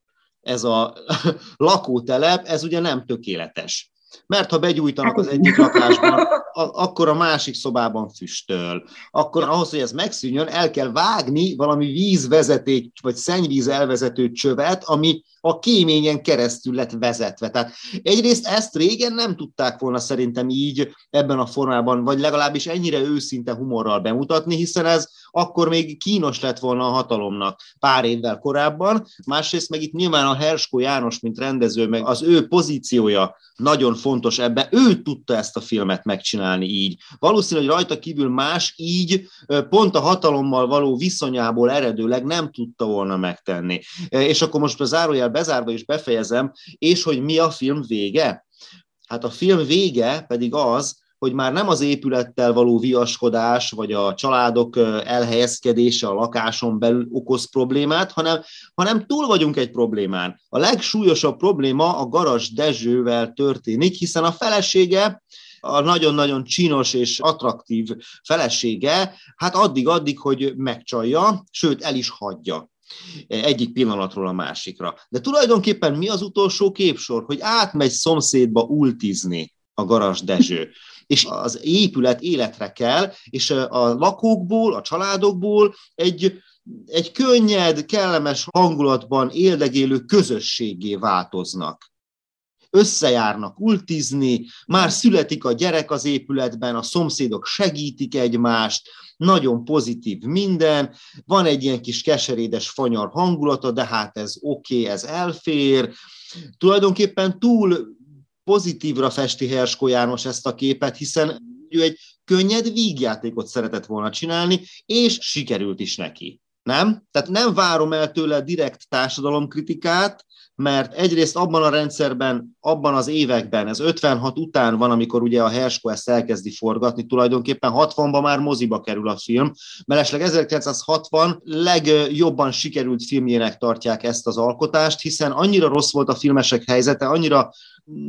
ez 0.44 0.64
a 0.64 0.94
lakótelep, 1.56 2.46
ez 2.46 2.62
ugye 2.62 2.80
nem 2.80 3.06
tökéletes. 3.06 3.92
Mert 4.26 4.50
ha 4.50 4.58
begyújtanak 4.58 5.16
az 5.16 5.26
egyik 5.26 5.56
lakásban, 5.56 6.26
akkor 6.84 7.08
a 7.08 7.14
másik 7.14 7.54
szobában 7.54 8.08
füstöl. 8.08 8.84
Akkor 9.10 9.42
ahhoz, 9.42 9.70
hogy 9.70 9.78
ez 9.78 9.92
megszűnjön, 9.92 10.46
el 10.46 10.70
kell 10.70 10.92
vágni 10.92 11.56
valami 11.56 11.86
vízvezeték, 11.86 12.92
vagy 13.02 13.14
szennyvíz 13.14 13.68
elvezető 13.68 14.30
csövet, 14.30 14.84
ami 14.84 15.22
a 15.40 15.58
kéményen 15.58 16.22
keresztül 16.22 16.74
lett 16.74 16.90
vezetve. 16.90 17.50
Tehát 17.50 17.72
egyrészt 18.02 18.46
ezt 18.46 18.76
régen 18.76 19.12
nem 19.12 19.36
tudták 19.36 19.78
volna 19.78 19.98
szerintem 19.98 20.48
így 20.48 20.88
ebben 21.10 21.38
a 21.38 21.46
formában, 21.46 22.04
vagy 22.04 22.18
legalábbis 22.18 22.66
ennyire 22.66 22.98
őszinte 22.98 23.54
humorral 23.54 24.00
bemutatni, 24.00 24.56
hiszen 24.56 24.86
ez 24.86 25.08
akkor 25.36 25.68
még 25.68 25.98
kínos 25.98 26.40
lett 26.40 26.58
volna 26.58 26.86
a 26.86 26.92
hatalomnak 26.92 27.60
pár 27.78 28.04
évvel 28.04 28.38
korábban. 28.38 29.06
Másrészt 29.26 29.70
meg 29.70 29.82
itt 29.82 29.92
nyilván 29.92 30.26
a 30.26 30.34
Herskó 30.34 30.78
János, 30.78 31.20
mint 31.20 31.38
rendező, 31.38 31.88
meg 31.88 32.06
az 32.06 32.22
ő 32.22 32.46
pozíciója 32.46 33.36
nagyon 33.56 33.94
fontos 33.94 34.38
ebbe. 34.38 34.68
Ő 34.70 35.02
tudta 35.02 35.36
ezt 35.36 35.56
a 35.56 35.60
filmet 35.60 36.04
megcsinálni 36.04 36.66
így. 36.66 37.00
Valószínű, 37.18 37.60
hogy 37.60 37.68
rajta 37.68 37.98
kívül 37.98 38.28
más 38.28 38.74
így 38.76 39.26
pont 39.68 39.94
a 39.94 40.00
hatalommal 40.00 40.66
való 40.66 40.96
viszonyából 40.96 41.70
eredőleg 41.70 42.24
nem 42.24 42.50
tudta 42.50 42.84
volna 42.84 43.16
megtenni. 43.16 43.80
És 44.08 44.42
akkor 44.42 44.60
most 44.60 44.80
a 44.80 44.84
zárójel 44.84 45.28
bezárva 45.28 45.70
is 45.70 45.84
befejezem, 45.84 46.52
és 46.78 47.02
hogy 47.02 47.22
mi 47.22 47.38
a 47.38 47.50
film 47.50 47.82
vége? 47.86 48.46
Hát 49.06 49.24
a 49.24 49.30
film 49.30 49.66
vége 49.66 50.20
pedig 50.20 50.54
az, 50.54 51.02
hogy 51.24 51.32
már 51.32 51.52
nem 51.52 51.68
az 51.68 51.80
épülettel 51.80 52.52
való 52.52 52.78
viaskodás, 52.78 53.70
vagy 53.70 53.92
a 53.92 54.14
családok 54.14 54.76
elhelyezkedése 55.04 56.06
a 56.06 56.12
lakáson 56.12 56.78
belül 56.78 57.06
okoz 57.10 57.50
problémát, 57.50 58.12
hanem, 58.12 58.42
hanem 58.74 59.06
túl 59.06 59.26
vagyunk 59.26 59.56
egy 59.56 59.70
problémán. 59.70 60.40
A 60.48 60.58
legsúlyosabb 60.58 61.36
probléma 61.36 61.98
a 61.98 62.06
Garas 62.06 62.52
Dezsővel 62.52 63.32
történik, 63.32 63.94
hiszen 63.94 64.24
a 64.24 64.32
felesége 64.32 65.22
a 65.60 65.80
nagyon-nagyon 65.80 66.44
csinos 66.44 66.94
és 66.94 67.18
attraktív 67.20 67.88
felesége, 68.22 69.14
hát 69.36 69.54
addig-addig, 69.54 70.18
hogy 70.18 70.52
megcsalja, 70.56 71.44
sőt 71.50 71.82
el 71.82 71.94
is 71.94 72.08
hagyja 72.08 72.70
egyik 73.28 73.72
pillanatról 73.72 74.26
a 74.26 74.32
másikra. 74.32 74.94
De 75.08 75.20
tulajdonképpen 75.20 75.94
mi 75.94 76.08
az 76.08 76.22
utolsó 76.22 76.72
képsor, 76.72 77.24
hogy 77.24 77.38
átmegy 77.40 77.90
szomszédba 77.90 78.62
ultizni 78.62 79.53
a 79.74 79.84
Garas 79.84 80.20
Dezső 80.20 80.70
és 81.06 81.26
az 81.28 81.60
épület 81.62 82.20
életre 82.20 82.72
kell, 82.72 83.12
és 83.24 83.50
a 83.50 83.94
lakókból, 83.94 84.74
a 84.74 84.82
családokból 84.82 85.74
egy 85.94 86.42
egy 86.86 87.12
könnyed, 87.12 87.84
kellemes 87.84 88.46
hangulatban 88.52 89.30
éldegélő 89.30 89.98
közösségé 89.98 90.94
változnak. 90.94 91.92
Összejárnak 92.70 93.60
ultizni, 93.60 94.46
már 94.66 94.90
születik 94.90 95.44
a 95.44 95.52
gyerek 95.52 95.90
az 95.90 96.04
épületben, 96.04 96.76
a 96.76 96.82
szomszédok 96.82 97.46
segítik 97.46 98.14
egymást, 98.14 98.88
nagyon 99.16 99.64
pozitív 99.64 100.22
minden, 100.22 100.94
van 101.24 101.46
egy 101.46 101.62
ilyen 101.62 101.82
kis 101.82 102.02
keserédes 102.02 102.70
fanyar 102.70 103.08
hangulata, 103.10 103.70
de 103.70 103.84
hát 103.84 104.18
ez 104.18 104.34
oké, 104.40 104.80
okay, 104.80 104.92
ez 104.92 105.04
elfér. 105.04 105.92
Tulajdonképpen 106.58 107.38
túl 107.38 107.96
pozitívra 108.44 109.10
festi 109.10 109.48
Herskó 109.48 109.86
János 109.86 110.24
ezt 110.24 110.46
a 110.46 110.54
képet, 110.54 110.96
hiszen 110.96 111.42
ő 111.68 111.82
egy 111.82 111.98
könnyed 112.24 112.72
vígjátékot 112.72 113.46
szeretett 113.46 113.86
volna 113.86 114.10
csinálni, 114.10 114.60
és 114.86 115.18
sikerült 115.20 115.80
is 115.80 115.96
neki. 115.96 116.40
Nem? 116.62 117.02
Tehát 117.10 117.28
nem 117.28 117.54
várom 117.54 117.92
el 117.92 118.12
tőle 118.12 118.40
direkt 118.40 118.88
társadalomkritikát, 118.88 120.24
mert 120.56 120.94
egyrészt 120.94 121.36
abban 121.36 121.62
a 121.62 121.68
rendszerben, 121.68 122.56
abban 122.60 122.94
az 122.94 123.08
években, 123.08 123.68
ez 123.68 123.80
56 123.80 124.38
után 124.38 124.76
van, 124.76 124.90
amikor 124.90 125.22
ugye 125.22 125.42
a 125.42 125.48
Hersko 125.48 125.88
ezt 125.88 126.08
elkezdi 126.08 126.50
forgatni, 126.50 127.06
tulajdonképpen 127.06 127.72
60-ban 127.74 128.22
már 128.22 128.38
moziba 128.38 128.80
kerül 128.80 129.08
a 129.08 129.18
film, 129.18 129.52
mellesleg 129.86 130.20
1960 130.20 131.40
legjobban 131.44 132.52
sikerült 132.52 133.04
filmjének 133.04 133.56
tartják 133.56 134.02
ezt 134.02 134.26
az 134.26 134.36
alkotást, 134.36 135.00
hiszen 135.00 135.32
annyira 135.32 135.68
rossz 135.68 135.92
volt 135.92 136.08
a 136.08 136.14
filmesek 136.14 136.62
helyzete, 136.66 137.06
annyira 137.06 137.50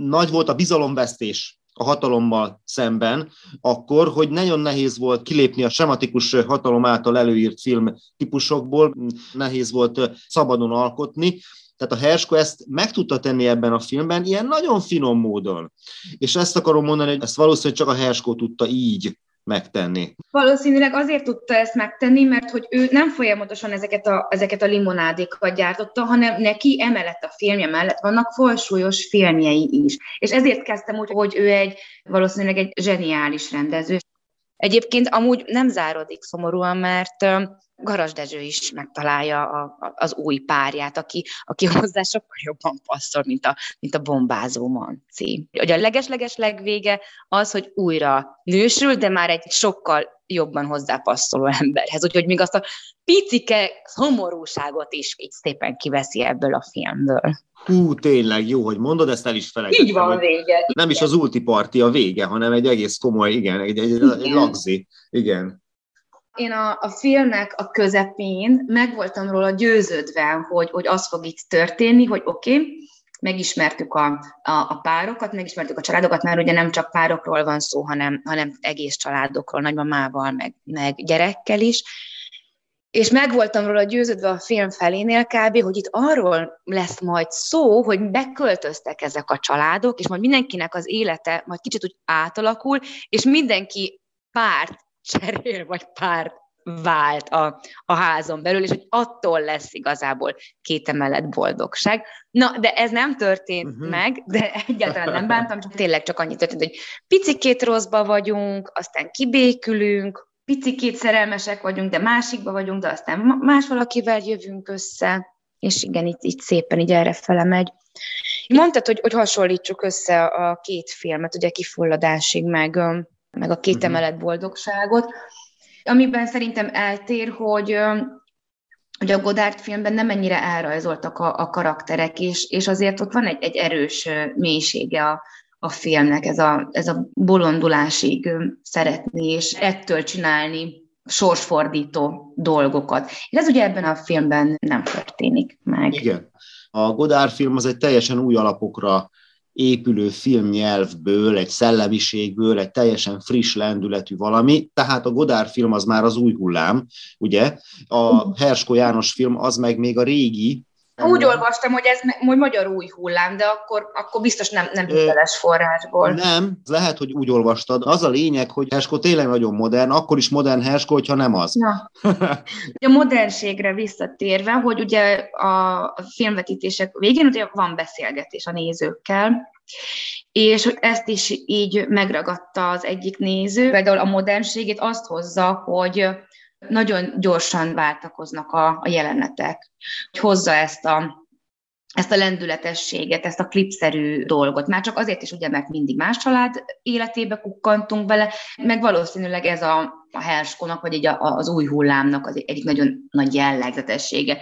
nagy 0.08 0.30
volt 0.30 0.50
a 0.50 0.56
bizalomvesztés 0.56 1.60
a 1.74 1.84
hatalommal 1.84 2.62
szemben, 2.66 3.32
akkor, 3.62 4.08
hogy 4.08 4.30
nagyon 4.30 4.60
nehéz 4.60 4.98
volt 4.98 5.22
kilépni 5.22 5.64
a 5.64 5.70
sematikus 5.70 6.34
hatalom 6.34 6.86
által 6.86 7.18
előírt 7.18 7.62
film 7.62 7.96
típusokból, 8.18 8.96
nehéz 9.34 9.72
volt 9.72 10.12
szabadon 10.28 10.72
alkotni, 10.72 11.40
tehát 11.78 11.94
a 11.94 12.08
Hersko 12.08 12.36
ezt 12.36 12.66
meg 12.68 12.92
tudta 12.92 13.20
tenni 13.20 13.48
ebben 13.48 13.74
a 13.74 13.80
filmben, 13.80 14.26
ilyen 14.26 14.46
nagyon 14.46 14.82
finom 14.82 15.20
módon. 15.20 15.72
És 16.18 16.36
ezt 16.36 16.56
akarom 16.56 16.86
mondani, 16.86 17.12
hogy 17.12 17.22
ezt 17.22 17.36
valószínűleg 17.36 17.78
csak 17.78 17.88
a 17.88 17.94
Hersko 17.94 18.36
tudta 18.36 18.68
így 18.68 19.18
megtenni. 19.46 20.16
Valószínűleg 20.32 20.94
azért 20.94 21.24
tudta 21.24 21.56
ezt 21.56 21.76
megtenni, 21.76 22.24
mert 22.24 22.50
hogy 22.50 22.68
ő 22.70 22.88
nem 22.92 23.10
folyamatosan 23.10 23.72
ezeket 23.72 24.08
a, 24.08 24.28
ezeket 24.30 24.62
a 24.62 24.66
limonádékat 24.66 25.56
gyártotta, 25.56 26.04
hanem 26.04 26.42
neki 26.42 26.82
emellett 26.82 27.24
a 27.24 27.34
filmje 27.38 27.68
mellett 27.68 28.00
vannak 28.00 28.32
folsúlyos 28.32 29.08
filmjei 29.08 29.70
is. 29.72 29.98
És 30.18 30.32
ezért 30.32 30.64
kezdtem 30.64 30.96
úgy, 30.96 31.10
hogy 31.10 31.36
ő 31.38 31.52
egy 31.52 31.78
valószínűleg 32.04 32.58
egy 32.58 32.72
zseniális 32.82 33.52
rendező. 33.52 33.98
Egyébként 34.56 35.08
amúgy 35.10 35.44
nem 35.48 35.68
zárodik 35.70 36.24
szomorúan, 36.24 36.78
mert 36.78 37.26
Garas 37.78 38.14
Dezső 38.14 38.40
is 38.40 38.72
megtalálja 38.72 39.50
a, 39.50 39.78
az 39.96 40.14
új 40.14 40.38
párját, 40.38 40.98
aki, 40.98 41.26
aki 41.44 41.66
hozzá 41.66 42.02
sokkal 42.02 42.38
jobban 42.44 42.80
passzol, 42.86 43.24
mint 43.26 43.46
a, 43.46 43.58
mint 43.80 43.96
a 43.96 44.00
bombázó 44.00 44.68
manci. 44.68 45.48
Hogy 45.52 45.72
a 45.72 45.78
legesleges 45.78 46.36
legvége 46.36 47.02
az, 47.28 47.52
hogy 47.52 47.72
újra 47.74 48.40
nősül, 48.44 48.96
de 48.96 49.10
már 49.10 49.30
egy 49.30 49.52
sokkal 49.52 50.14
jobban 50.28 50.66
hozzápasszoló 50.66 51.46
emberhez. 51.60 52.04
Úgyhogy 52.04 52.26
még 52.26 52.40
azt 52.40 52.56
a 52.56 52.64
picike 53.04 53.70
szomorúságot 53.84 54.94
is 54.94 55.16
így 55.18 55.32
szépen 55.32 55.76
kiveszi 55.76 56.24
ebből 56.24 56.54
a 56.54 56.64
filmből. 56.72 57.38
Hú, 57.66 57.94
tényleg 57.94 58.48
jó, 58.48 58.64
hogy 58.64 58.78
mondod, 58.78 59.10
ezt 59.10 59.26
el 59.26 59.36
is 59.36 59.50
felejtettem. 59.50 59.86
Így 59.86 59.94
van 59.94 60.18
vége. 60.18 60.66
Nem 60.74 60.90
is 60.90 61.02
az 61.02 61.14
ultiparti 61.14 61.82
a 61.82 61.90
vége, 61.90 62.26
hanem 62.26 62.54
egy 62.54 62.68
egész 62.68 62.98
komoly, 62.98 63.32
igen, 63.32 63.60
egy, 63.60 63.78
egy, 63.78 63.92
egy 63.92 64.32
lagzi. 64.32 64.88
Igen. 65.10 65.64
Én 66.36 66.52
a, 66.52 66.78
a 66.80 66.90
filmnek 66.90 67.54
a 67.58 67.70
közepén 67.70 68.64
meg 68.68 68.96
voltam 68.96 69.30
róla 69.30 69.50
győződve, 69.50 70.48
hogy, 70.50 70.70
hogy 70.70 70.88
az 70.88 71.08
fog 71.08 71.26
itt 71.26 71.40
történni, 71.48 72.06
hogy 72.06 72.22
oké, 72.26 72.54
okay, 72.54 72.90
megismertük 73.22 73.94
a, 73.94 74.06
a, 74.42 74.52
a 74.52 74.80
párokat, 74.82 75.32
megismertük 75.32 75.78
a 75.78 75.82
családokat, 75.82 76.24
mert 76.24 76.40
ugye 76.40 76.52
nem 76.52 76.72
csak 76.72 76.92
párokról 76.92 77.44
van 77.44 77.60
szó, 77.60 77.82
hanem, 77.82 78.22
hanem 78.26 78.58
egész 78.62 78.96
családokról, 78.96 79.62
nagymamával, 79.62 80.32
meg, 80.32 80.56
meg 80.64 80.96
gyerekkel 80.96 81.60
is, 81.60 81.84
és 82.90 83.10
meg 83.10 83.34
voltam 83.34 83.66
róla 83.66 83.84
győződve 83.84 84.30
a 84.30 84.40
film 84.40 84.70
felénél 84.70 85.26
kb., 85.26 85.62
hogy 85.62 85.78
itt 85.78 85.90
arról 85.92 86.62
lesz 86.64 87.00
majd 87.00 87.32
szó, 87.32 87.84
hogy 87.84 88.10
beköltöztek 88.10 89.02
ezek 89.02 89.30
a 89.30 89.38
családok, 89.38 90.00
és 90.00 90.08
majd 90.08 90.22
mindenkinek 90.22 90.76
az 90.76 90.90
élete 90.90 91.44
majd 91.46 91.60
kicsit 91.60 91.84
úgy 91.84 91.96
átalakul, 92.06 92.80
és 93.10 93.24
mindenki 93.24 94.02
párt 94.32 94.85
cserél, 95.06 95.66
vagy 95.66 95.86
párt 95.94 96.34
vált 96.84 97.30
a, 97.30 97.62
a 97.86 97.94
házon 97.94 98.42
belül, 98.42 98.64
és 98.64 98.70
hogy 98.70 98.86
attól 98.90 99.42
lesz 99.42 99.74
igazából 99.74 100.36
két 100.62 100.90
emelet 100.90 101.30
boldogság. 101.30 102.06
Na, 102.32 102.58
de 102.60 102.72
ez 102.72 102.92
nem 102.92 103.18
történt 103.18 103.72
uh-huh. 103.72 103.90
meg, 103.90 104.24
de 104.26 104.52
egyáltalán 104.68 105.14
nem 105.14 105.28
bántam, 105.28 105.60
csak 105.60 105.74
tényleg 105.74 106.04
csak 106.04 106.20
annyit 106.20 106.38
történt, 106.38 106.62
hogy 106.62 106.78
picikét 107.08 107.64
rosszba 107.64 108.06
vagyunk, 108.06 108.72
aztán 108.74 109.12
kibékülünk, 109.12 110.30
picikét 110.46 110.96
szerelmesek 110.96 111.62
vagyunk, 111.62 111.92
de 111.92 111.98
másikba 112.00 112.52
vagyunk, 112.52 112.82
de 112.82 112.90
aztán 112.90 113.20
más 113.20 113.68
valakivel 113.68 114.20
jövünk 114.20 114.70
össze, 114.70 115.28
és 115.60 115.84
igen, 115.84 116.06
itt, 116.06 116.22
itt 116.22 116.40
szépen 116.40 116.80
így 116.80 116.92
erre 116.92 117.14
fele 117.14 117.44
megy. 117.44 117.72
Mondtad, 118.48 118.86
hogy, 118.86 119.00
hogy 119.00 119.14
hasonlítsuk 119.14 119.84
össze 119.84 120.26
a 120.26 120.60
két 120.64 120.90
filmet, 120.90 121.36
ugye 121.36 121.50
kifulladásig, 121.50 122.46
meg, 122.46 122.80
meg 123.36 123.52
a 123.52 123.60
két 123.60 123.76
mhm. 123.76 123.86
emelet 123.86 124.18
boldogságot. 124.18 125.14
Amiben 125.84 126.28
szerintem 126.28 126.70
eltér, 126.74 127.30
hogy 127.30 127.78
hogy 129.00 129.12
a 129.12 129.20
Godard 129.20 129.60
filmben 129.60 129.94
nem 129.94 130.10
ennyire 130.10 130.44
elrajzoltak 130.44 131.18
a, 131.18 131.38
a 131.38 131.50
karakterek, 131.50 132.20
és, 132.20 132.50
és 132.50 132.68
azért 132.68 133.00
ott 133.00 133.14
van 133.14 133.26
egy, 133.26 133.44
egy 133.44 133.56
erős 133.56 134.10
mélysége 134.36 135.04
a, 135.04 135.22
a 135.60 135.70
filmnek, 135.70 136.26
ez 136.26 136.40
a, 136.40 136.70
ez 136.72 136.88
a 136.88 137.08
bolondulásig 137.14 138.30
szeretni, 138.62 139.28
és 139.28 139.54
ettől 139.54 140.04
csinálni 140.04 140.84
sorsfordító 141.06 142.34
dolgokat. 142.36 143.10
És 143.30 143.38
ez 143.40 143.48
ugye 143.48 143.64
ebben 143.64 143.84
a 143.84 143.96
filmben 143.96 144.58
nem 144.60 144.84
történik 144.84 145.60
meg. 145.64 145.94
Igen. 145.94 146.30
A 146.72 146.92
Godard 146.92 147.32
film 147.32 147.56
az 147.56 147.66
egy 147.66 147.78
teljesen 147.78 148.20
új 148.20 148.36
alapokra 148.36 149.10
épülő 149.56 150.10
filmnyelvből, 150.10 151.38
egy 151.38 151.50
szellemiségből, 151.50 152.60
egy 152.60 152.72
teljesen 152.72 153.20
friss 153.20 153.56
lendületű 153.56 154.16
valami, 154.16 154.70
tehát 154.74 155.06
a 155.06 155.12
Godár 155.12 155.48
film 155.48 155.72
az 155.72 155.84
már 155.84 156.04
az 156.04 156.16
új 156.16 156.34
hullám, 156.34 156.86
ugye? 157.18 157.58
A 157.88 158.36
Hersko 158.38 158.74
János 158.74 159.12
film 159.12 159.38
az 159.38 159.58
meg 159.58 159.78
még 159.78 159.98
a 159.98 160.04
régi, 160.04 160.64
úgy 161.04 161.24
olvastam, 161.24 161.72
hogy 161.72 161.86
ez 161.86 162.00
hogy 162.26 162.38
magyar 162.38 162.68
új 162.68 162.88
hullám, 162.96 163.38
de 163.38 163.46
akkor, 163.46 163.92
akkor 163.94 164.22
biztos 164.22 164.50
nem, 164.50 164.66
nem 164.74 164.86
hiteles 164.86 165.38
forrásból. 165.38 166.12
Nem, 166.12 166.58
lehet, 166.66 166.98
hogy 166.98 167.12
úgy 167.12 167.32
olvastad. 167.32 167.82
Az 167.86 168.04
a 168.04 168.10
lényeg, 168.10 168.52
hogy 168.52 168.68
Hersko 168.72 169.00
tényleg 169.00 169.28
nagyon 169.28 169.54
modern, 169.54 169.92
akkor 169.92 170.18
is 170.18 170.30
modern 170.30 170.62
Hersko, 170.62 170.94
hogyha 170.94 171.16
nem 171.16 171.34
az. 171.34 171.56
Ja. 171.56 171.92
a 172.88 172.90
modernségre 172.90 173.74
visszatérve, 173.74 174.52
hogy 174.52 174.80
ugye 174.80 175.16
a 175.32 175.96
filmvetítések 176.16 176.98
végén 176.98 177.26
ugye 177.26 177.48
van 177.52 177.76
beszélgetés 177.76 178.46
a 178.46 178.52
nézőkkel, 178.52 179.54
és 180.32 180.66
ezt 180.80 181.08
is 181.08 181.34
így 181.46 181.88
megragadta 181.88 182.70
az 182.70 182.86
egyik 182.86 183.18
néző. 183.18 183.70
Például 183.72 183.98
a 183.98 184.06
modernségét 184.06 184.80
azt 184.80 185.06
hozza, 185.06 185.54
hogy 185.66 186.10
nagyon 186.70 187.14
gyorsan 187.20 187.74
váltakoznak 187.74 188.52
a, 188.52 188.68
a 188.82 188.90
jelenetek, 188.90 189.72
hogy 190.12 190.20
hozza 190.20 190.52
ezt 190.52 190.86
a, 190.86 191.28
ezt 191.94 192.12
a 192.12 192.16
lendületességet, 192.16 193.26
ezt 193.26 193.40
a 193.40 193.48
klipszerű 193.48 194.26
dolgot. 194.26 194.68
Már 194.68 194.82
csak 194.82 194.98
azért 194.98 195.22
is, 195.22 195.32
ugye, 195.32 195.50
mert 195.50 195.70
mindig 195.70 195.98
más 195.98 196.18
család 196.18 196.64
életébe 196.82 197.36
kukkantunk 197.36 198.06
bele, 198.06 198.34
meg 198.64 198.82
valószínűleg 198.82 199.46
ez 199.46 199.62
a, 199.62 199.94
a 200.12 200.22
Herskonak, 200.22 200.82
vagy 200.82 200.94
egy 200.94 201.06
a, 201.06 201.18
az 201.20 201.50
új 201.50 201.66
hullámnak 201.66 202.28
az 202.28 202.44
egyik 202.46 202.64
nagyon 202.64 203.08
nagy 203.12 203.34
jellegzetessége. 203.34 204.38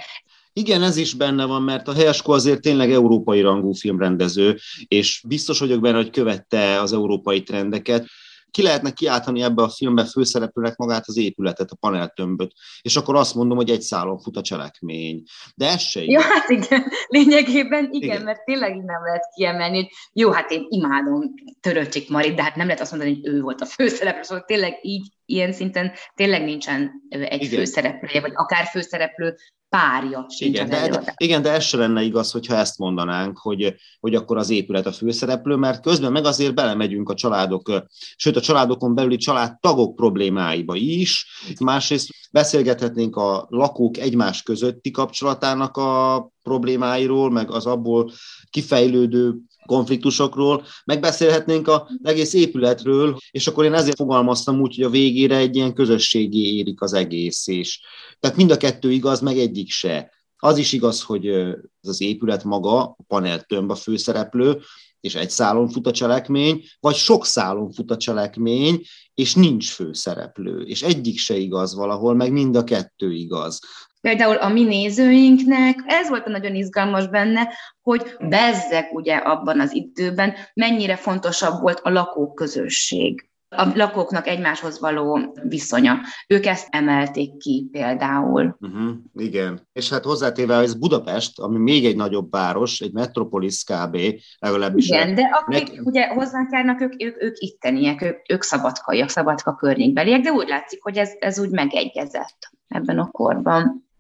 Igen, 0.55 0.83
ez 0.83 0.97
is 0.97 1.13
benne 1.13 1.45
van, 1.45 1.61
mert 1.61 1.87
a 1.87 1.93
Hersko 1.93 2.31
azért 2.31 2.61
tényleg 2.61 2.91
európai 2.91 3.41
rangú 3.41 3.71
filmrendező, 3.71 4.57
és 4.87 5.23
biztos 5.27 5.59
vagyok 5.59 5.81
benne, 5.81 5.95
hogy 5.95 6.09
követte 6.09 6.81
az 6.81 6.93
európai 6.93 7.43
trendeket 7.43 8.05
ki 8.53 8.62
lehetne 8.62 8.91
kiáltani 8.91 9.41
ebbe 9.41 9.63
a 9.63 9.69
filmbe 9.69 10.05
főszereplőnek 10.05 10.75
magát 10.75 11.07
az 11.07 11.17
épületet, 11.17 11.72
a 11.72 11.75
paneltömböt, 11.75 12.51
és 12.81 12.95
akkor 12.95 13.15
azt 13.15 13.36
mondom, 13.36 13.57
hogy 13.57 13.69
egy 13.69 13.81
szálon 13.81 14.19
fut 14.19 14.38
a 14.38 14.41
cselekmény. 14.41 15.24
De 15.55 15.69
ez 15.69 15.81
se 15.81 16.03
Jó, 16.03 16.19
hát 16.19 16.50
igen, 16.50 16.83
lényegében 17.07 17.89
igen, 17.91 18.10
igen, 18.10 18.22
mert 18.22 18.43
tényleg 18.43 18.75
nem 18.75 19.03
lehet 19.03 19.29
kiemelni, 19.36 19.75
hogy 19.75 19.88
jó, 20.13 20.31
hát 20.31 20.51
én 20.51 20.65
imádom 20.69 21.33
Töröcsik 21.60 22.10
Marit, 22.10 22.36
de 22.36 22.43
hát 22.43 22.55
nem 22.55 22.65
lehet 22.65 22.81
azt 22.81 22.91
mondani, 22.91 23.13
hogy 23.13 23.34
ő 23.34 23.41
volt 23.41 23.62
a 23.62 23.65
főszereplő, 23.65 24.21
szóval 24.21 24.43
tényleg 24.43 24.80
így, 24.82 25.08
ilyen 25.25 25.53
szinten 25.53 25.91
tényleg 26.15 26.43
nincsen 26.43 26.91
egy 27.09 27.43
igen. 27.43 27.59
főszereplője, 27.59 28.21
vagy 28.21 28.31
akár 28.36 28.65
főszereplő 28.65 29.36
párja 29.69 30.25
sincs 30.29 30.59
igen, 30.59 30.69
de, 30.69 31.13
igen, 31.17 31.41
de 31.41 31.51
ez 31.51 31.63
se 31.63 31.77
lenne 31.77 32.01
igaz, 32.01 32.31
hogyha 32.31 32.55
ezt 32.55 32.77
mondanánk, 32.77 33.38
hogy, 33.38 33.75
hogy 33.99 34.15
akkor 34.15 34.38
az 34.38 34.49
épület 34.49 34.86
a 34.86 34.91
főszereplő, 34.91 35.55
mert 35.55 35.81
közben 35.81 36.12
meg 36.12 36.25
azért 36.25 36.55
belemegyünk 36.55 37.09
a 37.09 37.13
családok, 37.13 37.86
sőt 38.15 38.36
a 38.36 38.41
családokon 38.41 38.95
belüli 38.95 39.17
családtagok 39.17 39.95
problémáiba 39.95 40.75
is. 40.75 41.25
Másrészt 41.59 42.09
beszélgethetnénk 42.31 43.15
a 43.15 43.45
lakók 43.49 43.97
egymás 43.97 44.43
közötti 44.43 44.91
kapcsolatának 44.91 45.77
a 45.77 46.31
problémáiról, 46.43 47.31
meg 47.31 47.51
az 47.51 47.65
abból 47.65 48.12
kifejlődő 48.49 49.36
konfliktusokról, 49.65 50.65
megbeszélhetnénk 50.86 51.67
a 51.67 51.89
egész 52.04 52.34
épületről, 52.34 53.17
és 53.32 53.47
akkor 53.47 53.65
én 53.65 53.73
ezért 53.73 53.97
fogalmaztam 53.97 54.62
úgy, 54.62 54.76
hogy 54.76 54.84
a 54.84 54.89
végére 54.89 55.38
egy 55.38 55.56
ilyen 55.56 55.73
közösségi 55.73 56.58
érik 56.58 56.82
az 56.82 56.93
egész, 56.93 57.47
és 57.47 57.80
tehát 58.19 58.38
mind 58.38 58.52
a 58.52 58.58
kettő 58.58 58.91
igaz, 58.91 59.19
meg 59.19 59.38
egyik 59.38 59.69
se. 59.69 60.12
Az 60.38 60.58
is 60.58 60.71
igaz, 60.71 61.02
hogy 61.02 61.28
ez 61.28 61.58
az 61.82 62.02
épület 62.02 62.43
maga, 62.43 62.82
a 62.82 63.04
panel 63.08 63.41
tömb 63.41 63.71
a 63.71 63.76
főszereplő, 63.76 64.62
és 65.03 65.15
egy 65.15 65.29
szálon 65.29 65.69
fut 65.69 65.87
a 65.87 65.91
cselekmény, 65.91 66.63
vagy 66.79 66.95
sok 66.95 67.25
szálon 67.25 67.71
fut 67.71 67.91
a 67.91 67.97
cselekmény, 67.97 68.81
és 69.13 69.35
nincs 69.35 69.71
főszereplő. 69.71 70.61
És 70.61 70.81
egyik 70.81 71.17
se 71.17 71.35
igaz 71.35 71.75
valahol, 71.75 72.15
meg 72.15 72.31
mind 72.31 72.55
a 72.55 72.63
kettő 72.63 73.11
igaz. 73.11 73.59
Például 74.01 74.35
a 74.35 74.49
mi 74.49 74.63
nézőinknek 74.63 75.83
ez 75.85 76.09
volt 76.09 76.25
a 76.25 76.29
nagyon 76.29 76.55
izgalmas 76.55 77.07
benne, 77.07 77.49
hogy 77.81 78.15
bezzeg 78.19 78.89
ugye 78.93 79.15
abban 79.15 79.59
az 79.59 79.73
időben 79.73 80.33
mennyire 80.53 80.95
fontosabb 80.95 81.61
volt 81.61 81.79
a 81.83 81.89
lakóközösség 81.89 83.27
a 83.55 83.71
lakóknak 83.75 84.27
egymáshoz 84.27 84.79
való 84.79 85.35
viszonya. 85.43 85.99
Ők 86.27 86.45
ezt 86.45 86.67
emelték 86.71 87.37
ki 87.37 87.67
például. 87.71 88.57
Uh-huh, 88.59 88.93
igen, 89.15 89.67
és 89.73 89.89
hát 89.89 90.03
hozzátéve 90.03 90.55
ez 90.55 90.73
Budapest, 90.73 91.39
ami 91.39 91.57
még 91.57 91.85
egy 91.85 91.95
nagyobb 91.95 92.31
város, 92.31 92.79
egy 92.79 92.93
metropolis 92.93 93.63
kb. 93.63 93.97
legalábbis. 94.39 94.87
Igen, 94.87 95.15
de 95.15 95.29
akik 95.45 95.75
meg... 95.75 95.85
ugye 95.85 96.07
hozzánk 96.07 96.51
járnak, 96.51 96.81
ők, 96.81 97.03
ők, 97.03 97.23
ők 97.23 97.39
itteniek, 97.39 98.01
ők, 98.01 98.17
ők 98.29 98.43
szabadkaiak, 98.43 99.09
szabadka 99.09 99.55
környékbeliek, 99.55 100.21
de 100.21 100.31
úgy 100.31 100.47
látszik, 100.47 100.83
hogy 100.83 100.97
ez, 100.97 101.11
ez 101.19 101.39
úgy 101.39 101.49
megegyezett 101.49 102.37
ebben 102.67 102.99
a 102.99 103.11
korban. 103.11 103.91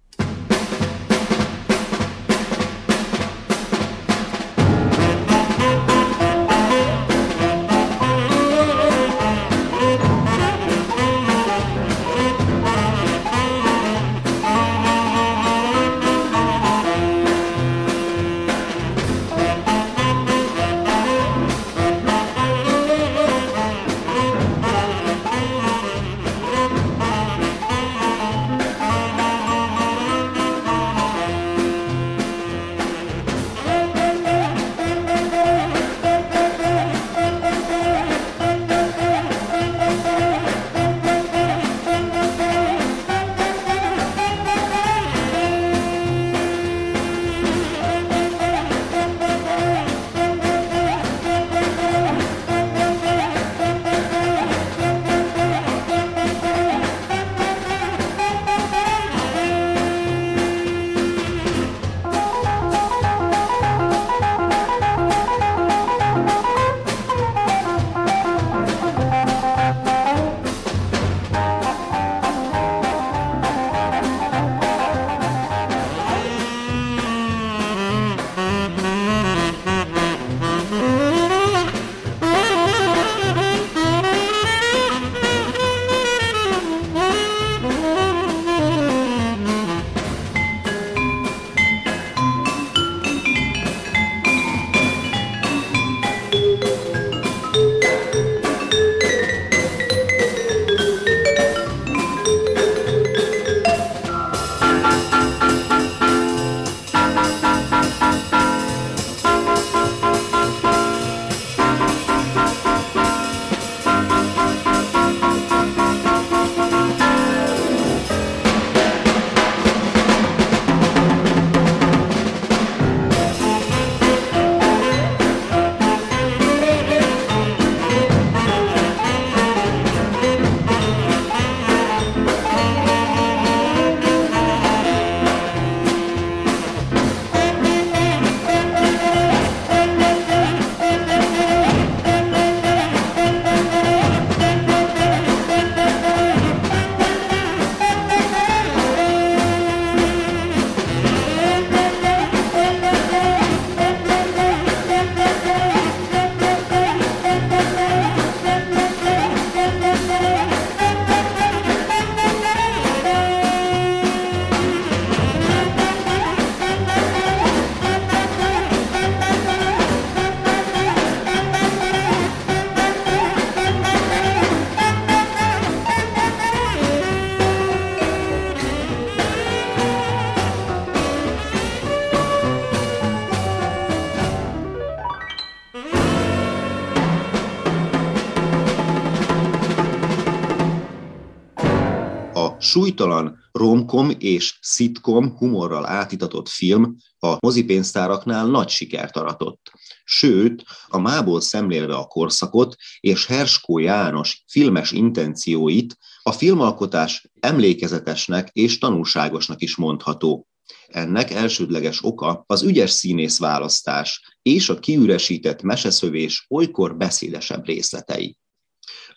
Súlytalan 192.63 193.37
romkom 193.51 194.11
és 194.17 194.57
szitkom 194.61 195.37
humorral 195.37 195.85
átitatott 195.85 196.49
film 196.49 196.97
a 197.19 197.37
mozipénztáraknál 197.39 198.45
nagy 198.45 198.69
sikert 198.69 199.17
aratott. 199.17 199.71
Sőt, 200.03 200.63
a 200.87 200.97
mából 200.97 201.41
szemlélve 201.41 201.95
a 201.95 202.05
korszakot 202.05 202.75
és 202.99 203.25
Herskó 203.25 203.77
János 203.77 204.43
filmes 204.47 204.91
intencióit 204.91 205.97
a 206.23 206.31
filmalkotás 206.31 207.29
emlékezetesnek 207.39 208.49
és 208.51 208.77
tanulságosnak 208.77 209.61
is 209.61 209.75
mondható. 209.75 210.47
Ennek 210.87 211.31
elsődleges 211.31 212.03
oka 212.03 212.43
az 212.47 212.61
ügyes 212.61 212.91
színész 212.91 213.39
választás 213.39 214.37
és 214.41 214.69
a 214.69 214.79
kiüresített 214.79 215.61
meseszövés 215.61 216.45
olykor 216.49 216.97
beszédesebb 216.97 217.65
részletei. 217.65 218.37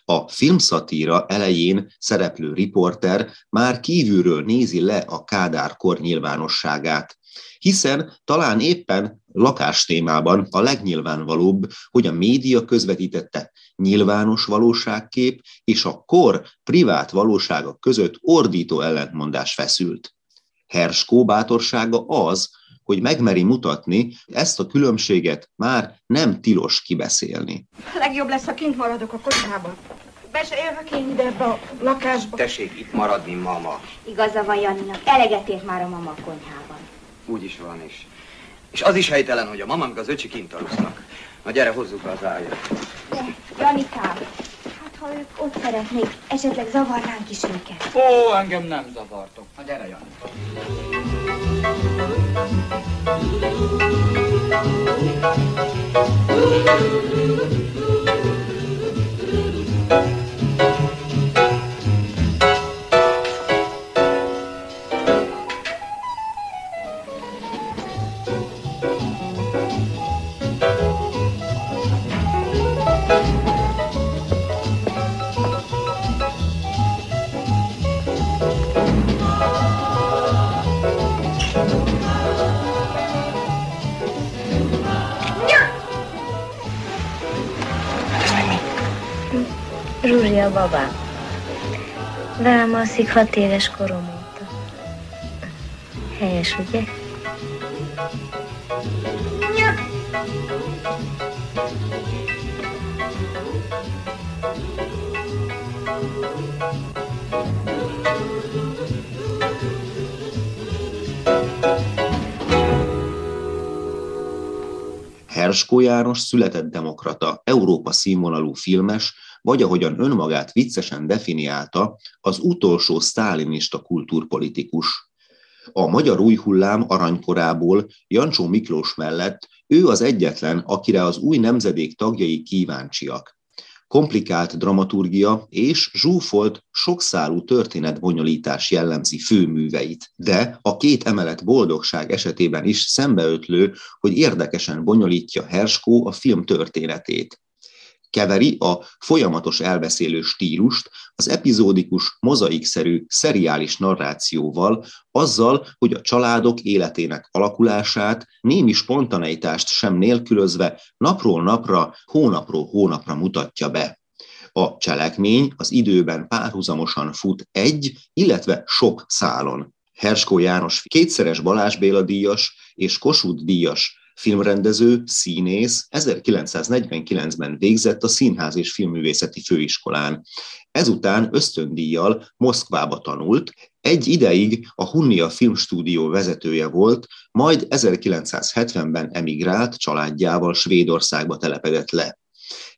A 0.09 0.27
filmszatíra 0.27 1.25
elején 1.25 1.93
szereplő 1.99 2.53
riporter 2.53 3.31
már 3.49 3.79
kívülről 3.79 4.43
nézi 4.43 4.81
le 4.81 4.97
a 4.97 5.23
Kádár 5.23 5.75
kor 5.75 5.99
nyilvánosságát, 5.99 7.17
hiszen 7.59 8.13
talán 8.23 8.59
éppen 8.59 9.23
lakástémában 9.33 10.47
a 10.49 10.59
legnyilvánvalóbb, 10.59 11.69
hogy 11.89 12.07
a 12.07 12.11
média 12.11 12.65
közvetítette 12.65 13.51
nyilvános 13.75 14.45
valóságkép 14.45 15.41
és 15.63 15.85
a 15.85 16.03
kor 16.05 16.45
privát 16.63 17.11
valósága 17.11 17.75
között 17.75 18.17
ordító 18.21 18.81
ellentmondás 18.81 19.53
feszült. 19.53 20.15
Herskó 20.67 21.25
bátorsága 21.25 22.05
az, 22.05 22.49
hogy 22.83 23.01
megmeri 23.01 23.43
mutatni, 23.43 24.13
ezt 24.25 24.59
a 24.59 24.67
különbséget 24.67 25.49
már 25.55 26.01
nem 26.05 26.41
tilos 26.41 26.81
kibeszélni. 26.81 27.67
Legjobb 27.99 28.29
lesz, 28.29 28.45
ha 28.45 28.53
kint 28.53 28.77
maradok 28.77 29.13
a 29.13 29.19
kocsmában. 29.19 29.75
Be 30.31 30.43
se 30.43 30.55
jövök 30.63 30.91
én 30.91 31.09
ide 31.09 31.23
ebbe 31.23 31.43
a 31.43 31.59
lakásba. 31.81 32.37
Tessék 32.37 32.79
itt 32.79 32.93
maradni, 32.93 33.33
mama. 33.33 33.81
Igaza 34.03 34.43
van 34.43 34.55
Janinak, 34.55 34.99
eleget 35.05 35.49
ért 35.49 35.65
már 35.65 35.81
a 35.81 35.87
mama 35.87 36.09
a 36.09 36.21
konyhában. 36.25 36.77
Úgy 37.25 37.43
is 37.43 37.57
van 37.59 37.83
is. 37.85 38.07
És 38.71 38.81
az 38.81 38.95
is 38.95 39.09
helytelen, 39.09 39.47
hogy 39.47 39.61
a 39.61 39.65
mama 39.65 39.87
meg 39.87 39.97
az 39.97 40.07
öcsi 40.09 40.27
kint 40.27 40.53
alusznak. 40.53 41.03
Na 41.43 41.51
gyere, 41.51 41.71
hozzuk 41.71 42.01
be 42.01 42.11
az 42.11 42.23
ágyat. 42.23 42.67
De, 43.09 43.25
Janikám, 43.59 44.17
hát 44.63 44.95
ha 44.99 45.13
ők 45.13 45.29
ott 45.37 45.61
szeretnék, 45.61 46.09
esetleg 46.27 46.67
zavarnánk 46.71 47.29
is 47.29 47.43
őket. 47.43 47.91
Ó, 47.95 48.33
engem 48.33 48.63
nem 48.63 48.85
zavartok. 48.93 49.45
Na 49.57 49.63
gyere, 49.63 49.87
Jani. 49.87 50.05
Zsuzsi 90.07 90.39
a 90.39 90.51
babám. 90.51 90.91
Velem 92.41 92.73
alszik 92.73 93.11
hat 93.11 93.35
éves 93.35 93.69
korom 93.69 94.03
óta. 94.03 94.47
Helyes, 96.19 96.55
ugye? 96.67 96.81
Herskó 115.27 115.79
János 115.79 116.19
született 116.19 116.71
demokrata, 116.71 117.41
Európa 117.43 117.91
színvonalú 117.91 118.53
filmes, 118.53 119.13
vagy 119.47 119.61
ahogyan 119.61 119.99
önmagát 119.99 120.51
viccesen 120.51 121.07
definiálta, 121.07 121.97
az 122.19 122.39
utolsó 122.39 122.99
sztálinista 122.99 123.79
kultúrpolitikus. 123.79 125.11
A 125.71 125.87
magyar 125.87 126.19
új 126.19 126.35
hullám 126.35 126.85
aranykorából 126.87 127.87
Jancsó 128.07 128.47
Miklós 128.47 128.95
mellett 128.95 129.47
ő 129.67 129.87
az 129.87 130.01
egyetlen, 130.01 130.57
akire 130.57 131.03
az 131.03 131.17
új 131.17 131.37
nemzedék 131.37 131.97
tagjai 131.97 132.41
kíváncsiak. 132.41 133.37
Komplikált 133.87 134.57
dramaturgia 134.57 135.45
és 135.49 135.91
zsúfolt, 135.93 136.63
sokszálú 136.71 137.43
történetbonyolítás 137.43 138.71
jellemzi 138.71 139.19
főműveit, 139.19 140.11
de 140.15 140.59
a 140.61 140.77
két 140.77 141.03
emelet 141.03 141.43
boldogság 141.43 142.11
esetében 142.11 142.65
is 142.65 142.81
szembeötlő, 142.81 143.73
hogy 143.99 144.17
érdekesen 144.17 144.83
bonyolítja 144.83 145.45
Herskó 145.45 146.07
a 146.07 146.11
film 146.11 146.43
történetét 146.43 147.39
keveri 148.17 148.57
a 148.59 148.79
folyamatos 148.99 149.59
elbeszélő 149.59 150.21
stílust 150.21 150.89
az 151.15 151.29
epizódikus, 151.29 152.17
mozaikszerű, 152.19 153.05
szeriális 153.07 153.77
narrációval, 153.77 154.85
azzal, 155.11 155.67
hogy 155.77 155.93
a 155.93 156.01
családok 156.01 156.59
életének 156.59 157.29
alakulását 157.31 158.25
némi 158.41 158.71
spontaneitást 158.71 159.67
sem 159.67 159.97
nélkülözve 159.97 160.81
napról 160.97 161.43
napra, 161.43 161.93
hónapról 162.05 162.65
hónapra 162.65 163.15
mutatja 163.15 163.69
be. 163.69 163.99
A 164.51 164.77
cselekmény 164.77 165.53
az 165.55 165.71
időben 165.71 166.27
párhuzamosan 166.27 167.13
fut 167.13 167.47
egy, 167.51 167.93
illetve 168.13 168.63
sok 168.65 169.05
szálon. 169.07 169.73
Herskó 169.93 170.39
János 170.39 170.83
kétszeres 170.87 171.39
Balázs 171.39 171.75
Béla 171.75 172.01
díjas 172.01 172.73
és 172.73 172.97
Kossuth 172.97 173.43
díjas 173.43 174.06
filmrendező, 174.17 175.01
színész, 175.05 175.87
1949-ben 175.89 177.57
végzett 177.57 178.03
a 178.03 178.07
Színház 178.07 178.55
és 178.55 178.73
Filmművészeti 178.73 179.41
Főiskolán. 179.41 180.25
Ezután 180.71 181.29
ösztöndíjjal 181.31 182.25
Moszkvába 182.37 182.97
tanult, 182.97 183.51
egy 183.81 184.07
ideig 184.07 184.67
a 184.75 184.85
Hunnia 184.85 185.29
Filmstúdió 185.29 186.07
vezetője 186.07 186.67
volt, 186.67 187.07
majd 187.31 187.67
1970-ben 187.69 189.09
emigrált 189.11 189.75
családjával 189.75 190.53
Svédországba 190.53 191.37
telepedett 191.37 191.91
le. 191.91 192.19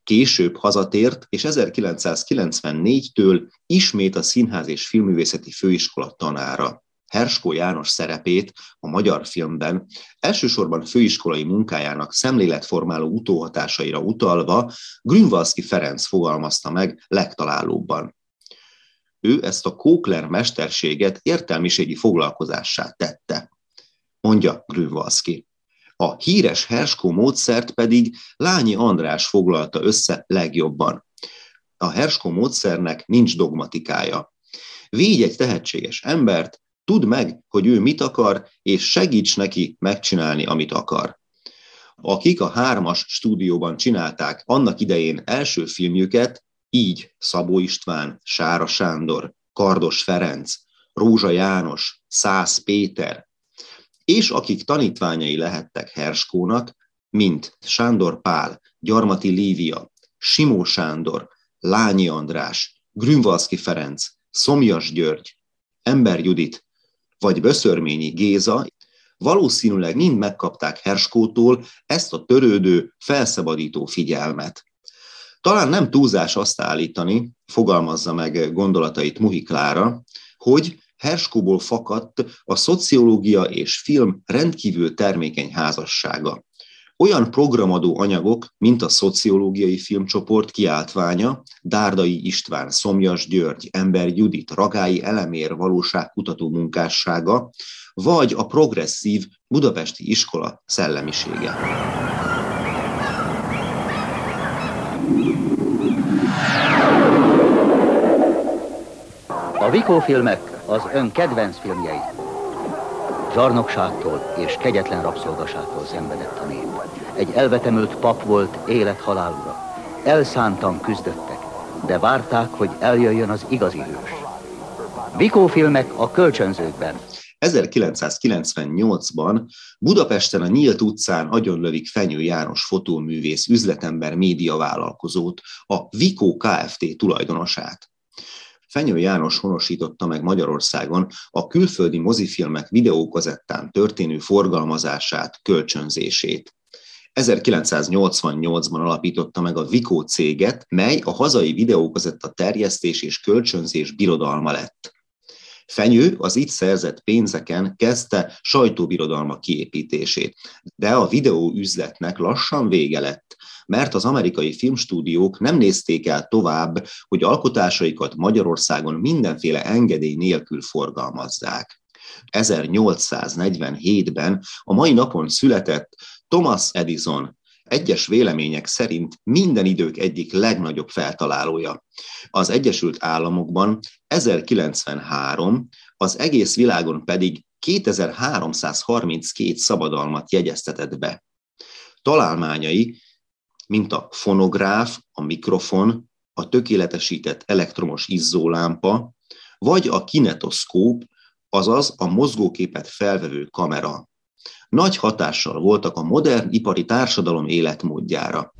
Később 0.03 0.57
hazatért, 0.57 1.25
és 1.29 1.43
1994-től 1.47 3.41
ismét 3.65 4.15
a 4.15 4.21
Színház 4.21 4.67
és 4.67 4.87
Filmművészeti 4.87 5.51
Főiskola 5.51 6.15
tanára. 6.17 6.83
Herskó 7.09 7.51
János 7.51 7.89
szerepét 7.89 8.53
a 8.79 8.87
magyar 8.87 9.27
filmben 9.27 9.85
elsősorban 10.19 10.85
főiskolai 10.85 11.43
munkájának 11.43 12.13
szemléletformáló 12.13 13.07
utóhatásaira 13.07 13.99
utalva 13.99 14.71
Grünwalski 15.01 15.61
Ferenc 15.61 16.05
fogalmazta 16.05 16.71
meg 16.71 17.05
legtalálóbban. 17.07 18.15
Ő 19.19 19.43
ezt 19.43 19.65
a 19.65 19.75
Kókler 19.75 20.27
mesterséget 20.27 21.19
értelmiségi 21.21 21.95
foglalkozássá 21.95 22.93
tette, 22.97 23.51
mondja 24.19 24.63
Grünwalski. 24.67 25.47
A 25.95 26.15
híres 26.15 26.65
Herskó 26.65 27.11
módszert 27.11 27.71
pedig 27.71 28.15
Lányi 28.35 28.75
András 28.75 29.27
foglalta 29.27 29.81
össze 29.81 30.23
legjobban. 30.27 31.05
A 31.77 31.89
Herskó 31.89 32.29
módszernek 32.29 33.05
nincs 33.05 33.37
dogmatikája. 33.37 34.33
Védj 34.89 35.23
egy 35.23 35.35
tehetséges 35.35 36.03
embert, 36.03 36.61
Tudd 36.89 37.05
meg, 37.05 37.39
hogy 37.47 37.65
ő 37.65 37.79
mit 37.79 38.01
akar, 38.01 38.47
és 38.61 38.91
segíts 38.91 39.37
neki 39.37 39.75
megcsinálni, 39.79 40.45
amit 40.45 40.71
akar. 40.71 41.19
Akik 41.95 42.41
a 42.41 42.49
hármas 42.49 43.05
stúdióban 43.07 43.77
csinálták 43.77 44.43
annak 44.45 44.79
idején 44.79 45.21
első 45.25 45.65
filmjüket, 45.65 46.43
így 46.69 47.15
Szabó 47.17 47.59
István, 47.59 48.19
Sára 48.23 48.67
Sándor, 48.67 49.33
Kardos 49.53 50.03
Ferenc, 50.03 50.53
Rózsa 50.93 51.29
János, 51.29 52.01
Szász 52.07 52.57
Péter, 52.57 53.27
és 54.05 54.29
akik 54.29 54.63
tanítványai 54.63 55.37
lehettek 55.37 55.89
Herskónak, 55.89 56.75
mint 57.09 57.57
Sándor 57.59 58.21
Pál, 58.21 58.61
Gyarmati 58.79 59.29
Lívia, 59.29 59.91
Simó 60.17 60.63
Sándor, 60.63 61.29
Lányi 61.59 62.07
András, 62.07 62.81
Grünwalski 62.91 63.57
Ferenc, 63.57 64.05
Szomjas 64.29 64.91
György, 64.91 65.35
Ember 65.81 66.23
Judit, 66.23 66.67
vagy 67.19 67.41
Böszörményi 67.41 68.07
Géza, 68.09 68.65
valószínűleg 69.17 69.95
mind 69.95 70.17
megkapták 70.17 70.79
Herskótól 70.79 71.65
ezt 71.85 72.13
a 72.13 72.25
törődő, 72.25 72.93
felszabadító 72.97 73.85
figyelmet. 73.85 74.63
Talán 75.41 75.69
nem 75.69 75.89
túlzás 75.89 76.35
azt 76.35 76.61
állítani, 76.61 77.31
fogalmazza 77.45 78.13
meg 78.13 78.53
gondolatait 78.53 79.19
Muhi 79.19 79.41
Klára, 79.41 80.03
hogy 80.37 80.79
Herskóból 80.97 81.59
fakadt 81.59 82.25
a 82.43 82.55
szociológia 82.55 83.43
és 83.43 83.79
film 83.79 84.21
rendkívül 84.25 84.93
termékeny 84.93 85.53
házassága. 85.53 86.43
Olyan 87.03 87.31
programadó 87.31 87.99
anyagok, 87.99 88.45
mint 88.57 88.81
a 88.81 88.89
szociológiai 88.89 89.77
filmcsoport 89.77 90.51
kiáltványa, 90.51 91.43
Dárdai 91.61 92.25
István, 92.25 92.69
Szomjas 92.69 93.27
György, 93.27 93.69
Ember 93.71 94.07
Judit, 94.07 94.51
Ragályi 94.51 95.03
Elemér 95.03 95.55
valóságkutató 95.55 96.49
munkássága, 96.49 97.49
vagy 97.93 98.33
a 98.37 98.45
progresszív 98.45 99.25
budapesti 99.47 100.09
iskola 100.09 100.61
szellemisége. 100.65 101.55
A 109.59 109.69
Vikó 109.69 109.99
filmek 109.99 110.61
az 110.65 110.81
ön 110.93 111.11
kedvenc 111.11 111.59
filmjei. 111.59 112.28
Zsarnokságtól 113.33 114.33
és 114.37 114.57
kegyetlen 114.59 115.01
rabszolgaságtól 115.01 115.85
szenvedett 115.85 116.39
a 116.39 116.45
nép. 116.45 116.67
Egy 117.15 117.31
elvetemült 117.31 117.95
pap 117.95 118.23
volt 118.23 118.69
élet-halálra. 118.69 119.55
Elszántan 120.03 120.81
küzdöttek, 120.81 121.37
de 121.85 121.99
várták, 121.99 122.49
hogy 122.49 122.69
eljöjjön 122.79 123.29
az 123.29 123.45
igazi 123.49 123.79
hős. 123.81 124.11
Vikó 125.17 125.47
filmek 125.47 125.99
a 125.99 126.11
kölcsönzőkben. 126.11 126.95
1998-ban 127.45 129.41
Budapesten 129.79 130.41
a 130.41 130.47
Nyílt 130.47 130.81
utcán 130.81 131.27
agyonlövik 131.27 131.87
Fenyő 131.87 132.21
János 132.21 132.65
fotóművész 132.65 133.47
üzletember 133.47 134.15
médiavállalkozót, 134.15 135.41
a 135.65 135.97
Vikó 135.97 136.37
Kft. 136.37 136.97
tulajdonosát. 136.97 137.89
Fenyő 138.69 138.97
János 138.97 139.37
honosította 139.37 140.07
meg 140.07 140.23
Magyarországon 140.23 141.07
a 141.29 141.47
külföldi 141.47 141.97
mozifilmek 141.97 142.69
videókazettán 142.69 143.71
történő 143.71 144.19
forgalmazását, 144.19 145.39
kölcsönzését. 145.41 146.53
1988-ban 147.19 148.79
alapította 148.79 149.41
meg 149.41 149.57
a 149.57 149.65
Vico 149.65 150.01
céget, 150.01 150.65
mely 150.69 150.99
a 151.03 151.11
hazai 151.11 151.53
videókazetta 151.53 152.29
terjesztés 152.29 153.01
és 153.01 153.19
kölcsönzés 153.19 153.91
birodalma 153.91 154.51
lett. 154.51 154.93
Fenyő 155.67 156.15
az 156.17 156.35
itt 156.35 156.49
szerzett 156.49 157.03
pénzeken 157.03 157.75
kezdte 157.75 158.39
sajtóbirodalma 158.41 159.39
kiépítését, 159.39 160.35
de 160.75 160.89
a 160.89 161.07
videó 161.07 161.51
üzletnek 161.55 162.17
lassan 162.17 162.69
vége 162.69 162.99
lett, 162.99 163.35
mert 163.69 163.93
az 163.93 164.05
amerikai 164.05 164.53
filmstúdiók 164.53 165.39
nem 165.39 165.57
nézték 165.57 166.07
el 166.07 166.27
tovább, 166.27 166.87
hogy 167.07 167.23
alkotásaikat 167.23 168.15
Magyarországon 168.15 168.95
mindenféle 168.95 169.65
engedély 169.65 170.15
nélkül 170.15 170.61
forgalmazzák. 170.61 171.81
1847-ben 172.37 174.43
a 174.63 174.73
mai 174.73 174.93
napon 174.93 175.29
született 175.29 175.89
Thomas 176.27 176.69
Edison 176.71 177.37
egyes 177.63 178.07
vélemények 178.07 178.67
szerint 178.67 179.19
minden 179.23 179.65
idők 179.65 179.97
egyik 179.97 180.33
legnagyobb 180.33 180.89
feltalálója. 180.89 181.85
Az 182.29 182.49
Egyesült 182.49 182.97
Államokban 182.99 183.79
1093, 184.07 185.69
az 185.97 186.19
egész 186.19 186.55
világon 186.55 187.05
pedig 187.05 187.45
2332 187.59 189.55
szabadalmat 189.55 190.31
jegyeztetett 190.31 190.97
be. 190.97 191.23
Találmányai, 192.01 193.01
mint 193.73 193.93
a 193.93 194.07
fonográf, 194.11 194.99
a 195.11 195.21
mikrofon, 195.21 196.09
a 196.33 196.49
tökéletesített 196.49 197.43
elektromos 197.45 198.07
izzólámpa, 198.07 199.11
vagy 199.57 199.87
a 199.87 200.03
kinetoszkóp, 200.03 201.03
azaz 201.49 201.93
a 201.97 202.07
mozgóképet 202.07 202.87
felvevő 202.87 203.45
kamera 203.45 204.09
nagy 204.69 204.97
hatással 204.97 205.59
voltak 205.59 205.95
a 205.95 206.03
modern 206.03 206.47
ipari 206.51 206.85
társadalom 206.85 207.47
életmódjára. 207.47 208.53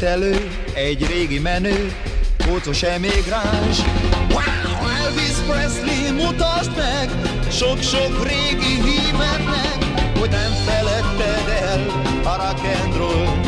Trón 0.00 0.10
követelő, 0.10 0.50
egy 0.74 1.06
régi 1.06 1.38
menő, 1.38 1.92
kócos 2.46 2.82
emigráns. 2.82 3.78
Wow, 4.28 4.88
Elvis 5.04 5.36
Presley, 5.46 6.14
mutasd 6.14 6.76
meg 6.76 7.10
sok-sok 7.50 8.26
régi 8.26 8.82
hímednek, 8.82 9.78
hogy 10.18 10.30
nem 10.30 10.52
feledted 10.66 11.48
el 11.62 11.80
a 12.24 12.36
rock 12.36 12.64
and 12.84 12.96
roll 12.96 13.39